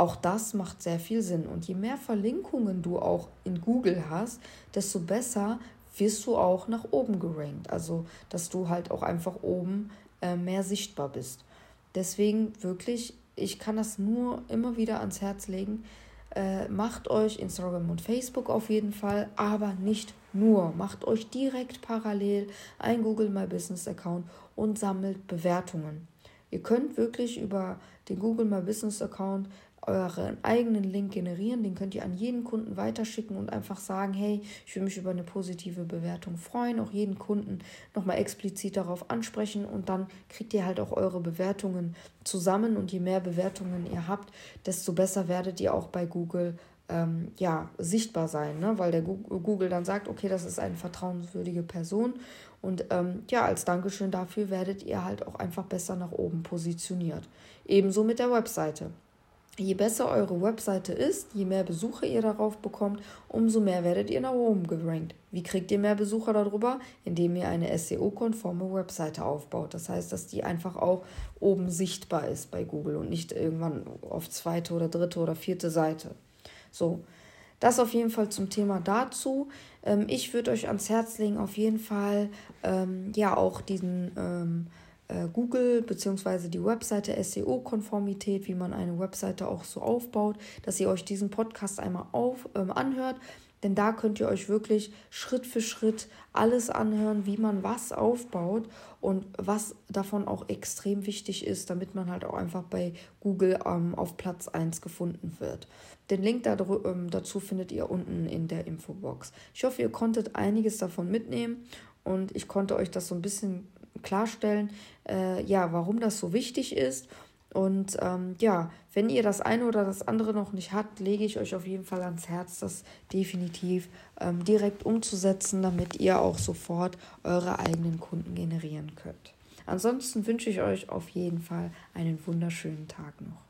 auch 0.00 0.16
das 0.16 0.54
macht 0.54 0.82
sehr 0.82 0.98
viel 0.98 1.20
Sinn. 1.20 1.46
Und 1.46 1.68
je 1.68 1.74
mehr 1.74 1.98
Verlinkungen 1.98 2.80
du 2.80 2.98
auch 2.98 3.28
in 3.44 3.60
Google 3.60 4.04
hast, 4.08 4.40
desto 4.74 4.98
besser 4.98 5.60
wirst 5.98 6.24
du 6.24 6.36
auch 6.36 6.68
nach 6.68 6.86
oben 6.90 7.20
gerankt. 7.20 7.68
Also, 7.68 8.06
dass 8.30 8.48
du 8.48 8.70
halt 8.70 8.90
auch 8.90 9.02
einfach 9.02 9.42
oben 9.42 9.90
äh, 10.22 10.36
mehr 10.36 10.62
sichtbar 10.62 11.10
bist. 11.10 11.44
Deswegen 11.94 12.52
wirklich, 12.62 13.12
ich 13.36 13.58
kann 13.58 13.76
das 13.76 13.98
nur 13.98 14.42
immer 14.48 14.78
wieder 14.78 15.00
ans 15.00 15.20
Herz 15.20 15.48
legen. 15.48 15.84
Äh, 16.34 16.68
macht 16.68 17.10
euch 17.10 17.38
Instagram 17.38 17.90
und 17.90 18.00
Facebook 18.00 18.48
auf 18.48 18.70
jeden 18.70 18.92
Fall, 18.92 19.28
aber 19.36 19.74
nicht 19.74 20.14
nur. 20.32 20.72
Macht 20.72 21.04
euch 21.04 21.28
direkt 21.28 21.82
parallel 21.82 22.48
ein 22.78 23.02
Google 23.02 23.28
My 23.28 23.46
Business 23.46 23.86
Account 23.86 24.24
und 24.56 24.78
sammelt 24.78 25.26
Bewertungen. 25.26 26.08
Ihr 26.50 26.62
könnt 26.62 26.96
wirklich 26.96 27.40
über 27.40 27.78
den 28.08 28.18
Google 28.18 28.46
My 28.46 28.60
Business 28.60 29.00
Account 29.00 29.48
euren 29.82 30.36
eigenen 30.42 30.84
Link 30.84 31.12
generieren. 31.12 31.62
Den 31.62 31.74
könnt 31.74 31.94
ihr 31.94 32.04
an 32.04 32.14
jeden 32.14 32.44
Kunden 32.44 32.76
weiterschicken 32.76 33.36
und 33.36 33.52
einfach 33.52 33.78
sagen, 33.78 34.12
hey, 34.12 34.42
ich 34.66 34.74
würde 34.76 34.84
mich 34.84 34.98
über 34.98 35.10
eine 35.10 35.22
positive 35.22 35.84
Bewertung 35.84 36.36
freuen. 36.36 36.80
Auch 36.80 36.90
jeden 36.90 37.18
Kunden 37.18 37.60
nochmal 37.94 38.18
explizit 38.18 38.76
darauf 38.76 39.10
ansprechen 39.10 39.64
und 39.64 39.88
dann 39.88 40.06
kriegt 40.28 40.54
ihr 40.54 40.66
halt 40.66 40.80
auch 40.80 40.92
eure 40.92 41.20
Bewertungen 41.20 41.96
zusammen. 42.24 42.76
Und 42.76 42.92
je 42.92 43.00
mehr 43.00 43.20
Bewertungen 43.20 43.86
ihr 43.90 44.06
habt, 44.06 44.32
desto 44.66 44.92
besser 44.92 45.28
werdet 45.28 45.60
ihr 45.60 45.74
auch 45.74 45.88
bei 45.88 46.06
Google 46.06 46.58
ähm, 46.90 47.32
ja, 47.38 47.70
sichtbar 47.78 48.28
sein, 48.28 48.58
ne? 48.58 48.78
weil 48.78 48.90
der 48.90 49.02
Google 49.02 49.68
dann 49.68 49.84
sagt, 49.84 50.08
okay, 50.08 50.28
das 50.28 50.44
ist 50.44 50.58
eine 50.58 50.74
vertrauenswürdige 50.74 51.62
Person. 51.62 52.14
Und 52.62 52.84
ähm, 52.90 53.22
ja, 53.30 53.44
als 53.44 53.64
Dankeschön 53.64 54.10
dafür 54.10 54.50
werdet 54.50 54.82
ihr 54.82 55.04
halt 55.04 55.26
auch 55.26 55.36
einfach 55.36 55.64
besser 55.64 55.96
nach 55.96 56.12
oben 56.12 56.42
positioniert. 56.42 57.26
Ebenso 57.64 58.04
mit 58.04 58.18
der 58.18 58.30
Webseite. 58.30 58.90
Je 59.60 59.74
besser 59.74 60.08
eure 60.08 60.40
Webseite 60.40 60.94
ist, 60.94 61.34
je 61.34 61.44
mehr 61.44 61.64
Besucher 61.64 62.06
ihr 62.06 62.22
darauf 62.22 62.56
bekommt, 62.56 63.02
umso 63.28 63.60
mehr 63.60 63.84
werdet 63.84 64.08
ihr 64.08 64.22
nach 64.22 64.32
oben 64.32 64.66
gerankt. 64.66 65.14
Wie 65.32 65.42
kriegt 65.42 65.70
ihr 65.70 65.78
mehr 65.78 65.96
Besucher 65.96 66.32
darüber? 66.32 66.80
Indem 67.04 67.36
ihr 67.36 67.46
eine 67.46 67.76
SEO-konforme 67.76 68.72
Webseite 68.72 69.22
aufbaut. 69.22 69.74
Das 69.74 69.90
heißt, 69.90 70.10
dass 70.12 70.26
die 70.26 70.44
einfach 70.44 70.76
auch 70.76 71.04
oben 71.40 71.68
sichtbar 71.68 72.26
ist 72.26 72.50
bei 72.50 72.64
Google 72.64 72.96
und 72.96 73.10
nicht 73.10 73.32
irgendwann 73.32 73.84
auf 74.08 74.30
zweite 74.30 74.72
oder 74.72 74.88
dritte 74.88 75.20
oder 75.20 75.34
vierte 75.34 75.68
Seite. 75.68 76.12
So, 76.70 77.00
das 77.58 77.78
auf 77.78 77.92
jeden 77.92 78.08
Fall 78.08 78.30
zum 78.30 78.48
Thema 78.48 78.80
dazu. 78.80 79.50
Ähm, 79.82 80.06
ich 80.08 80.32
würde 80.32 80.52
euch 80.52 80.68
ans 80.68 80.88
Herz 80.88 81.18
legen, 81.18 81.36
auf 81.36 81.58
jeden 81.58 81.78
Fall 81.78 82.30
ähm, 82.62 83.12
ja 83.14 83.36
auch 83.36 83.60
diesen 83.60 84.12
ähm, 84.16 84.66
äh, 85.10 85.28
Google 85.32 85.82
bzw. 85.82 86.48
die 86.48 86.64
Webseite 86.64 87.22
SEO-Konformität, 87.22 88.46
wie 88.46 88.54
man 88.54 88.72
eine 88.72 88.98
Webseite 88.98 89.48
auch 89.48 89.64
so 89.64 89.80
aufbaut, 89.80 90.36
dass 90.62 90.80
ihr 90.80 90.88
euch 90.88 91.04
diesen 91.04 91.30
Podcast 91.30 91.80
einmal 91.80 92.06
auf, 92.12 92.48
ähm, 92.54 92.70
anhört. 92.70 93.16
Denn 93.62 93.74
da 93.74 93.92
könnt 93.92 94.20
ihr 94.20 94.28
euch 94.28 94.48
wirklich 94.48 94.92
Schritt 95.10 95.46
für 95.46 95.60
Schritt 95.60 96.08
alles 96.32 96.70
anhören, 96.70 97.26
wie 97.26 97.36
man 97.36 97.62
was 97.62 97.92
aufbaut 97.92 98.66
und 99.02 99.26
was 99.36 99.74
davon 99.90 100.26
auch 100.26 100.48
extrem 100.48 101.04
wichtig 101.06 101.46
ist, 101.46 101.68
damit 101.68 101.94
man 101.94 102.10
halt 102.10 102.24
auch 102.24 102.34
einfach 102.34 102.62
bei 102.62 102.94
Google 103.20 103.58
ähm, 103.66 103.94
auf 103.94 104.16
Platz 104.16 104.48
1 104.48 104.80
gefunden 104.80 105.36
wird. 105.40 105.68
Den 106.08 106.22
Link 106.22 106.46
ähm, 106.46 107.10
dazu 107.10 107.38
findet 107.38 107.70
ihr 107.70 107.90
unten 107.90 108.26
in 108.26 108.48
der 108.48 108.66
Infobox. 108.66 109.32
Ich 109.54 109.64
hoffe, 109.64 109.82
ihr 109.82 109.92
konntet 109.92 110.36
einiges 110.36 110.78
davon 110.78 111.10
mitnehmen 111.10 111.64
und 112.02 112.34
ich 112.34 112.48
konnte 112.48 112.76
euch 112.76 112.90
das 112.90 113.08
so 113.08 113.14
ein 113.14 113.22
bisschen 113.22 113.68
klarstellen, 114.02 114.70
äh, 115.08 115.42
ja, 115.44 115.72
warum 115.72 116.00
das 116.00 116.18
so 116.18 116.32
wichtig 116.32 116.76
ist. 116.76 117.08
Und 117.52 117.96
ähm, 118.00 118.36
ja, 118.38 118.70
wenn 118.94 119.10
ihr 119.10 119.22
das 119.22 119.40
eine 119.40 119.66
oder 119.66 119.84
das 119.84 120.06
andere 120.06 120.32
noch 120.32 120.52
nicht 120.52 120.72
habt, 120.72 121.00
lege 121.00 121.24
ich 121.24 121.38
euch 121.38 121.54
auf 121.54 121.66
jeden 121.66 121.84
Fall 121.84 122.02
ans 122.02 122.28
Herz, 122.28 122.60
das 122.60 122.84
definitiv 123.12 123.88
ähm, 124.20 124.44
direkt 124.44 124.84
umzusetzen, 124.84 125.62
damit 125.62 126.00
ihr 126.00 126.20
auch 126.20 126.38
sofort 126.38 126.96
eure 127.24 127.58
eigenen 127.58 127.98
Kunden 127.98 128.34
generieren 128.34 128.92
könnt. 128.94 129.34
Ansonsten 129.66 130.26
wünsche 130.26 130.50
ich 130.50 130.60
euch 130.60 130.88
auf 130.88 131.08
jeden 131.10 131.40
Fall 131.40 131.70
einen 131.94 132.18
wunderschönen 132.26 132.88
Tag 132.88 133.20
noch. 133.20 133.49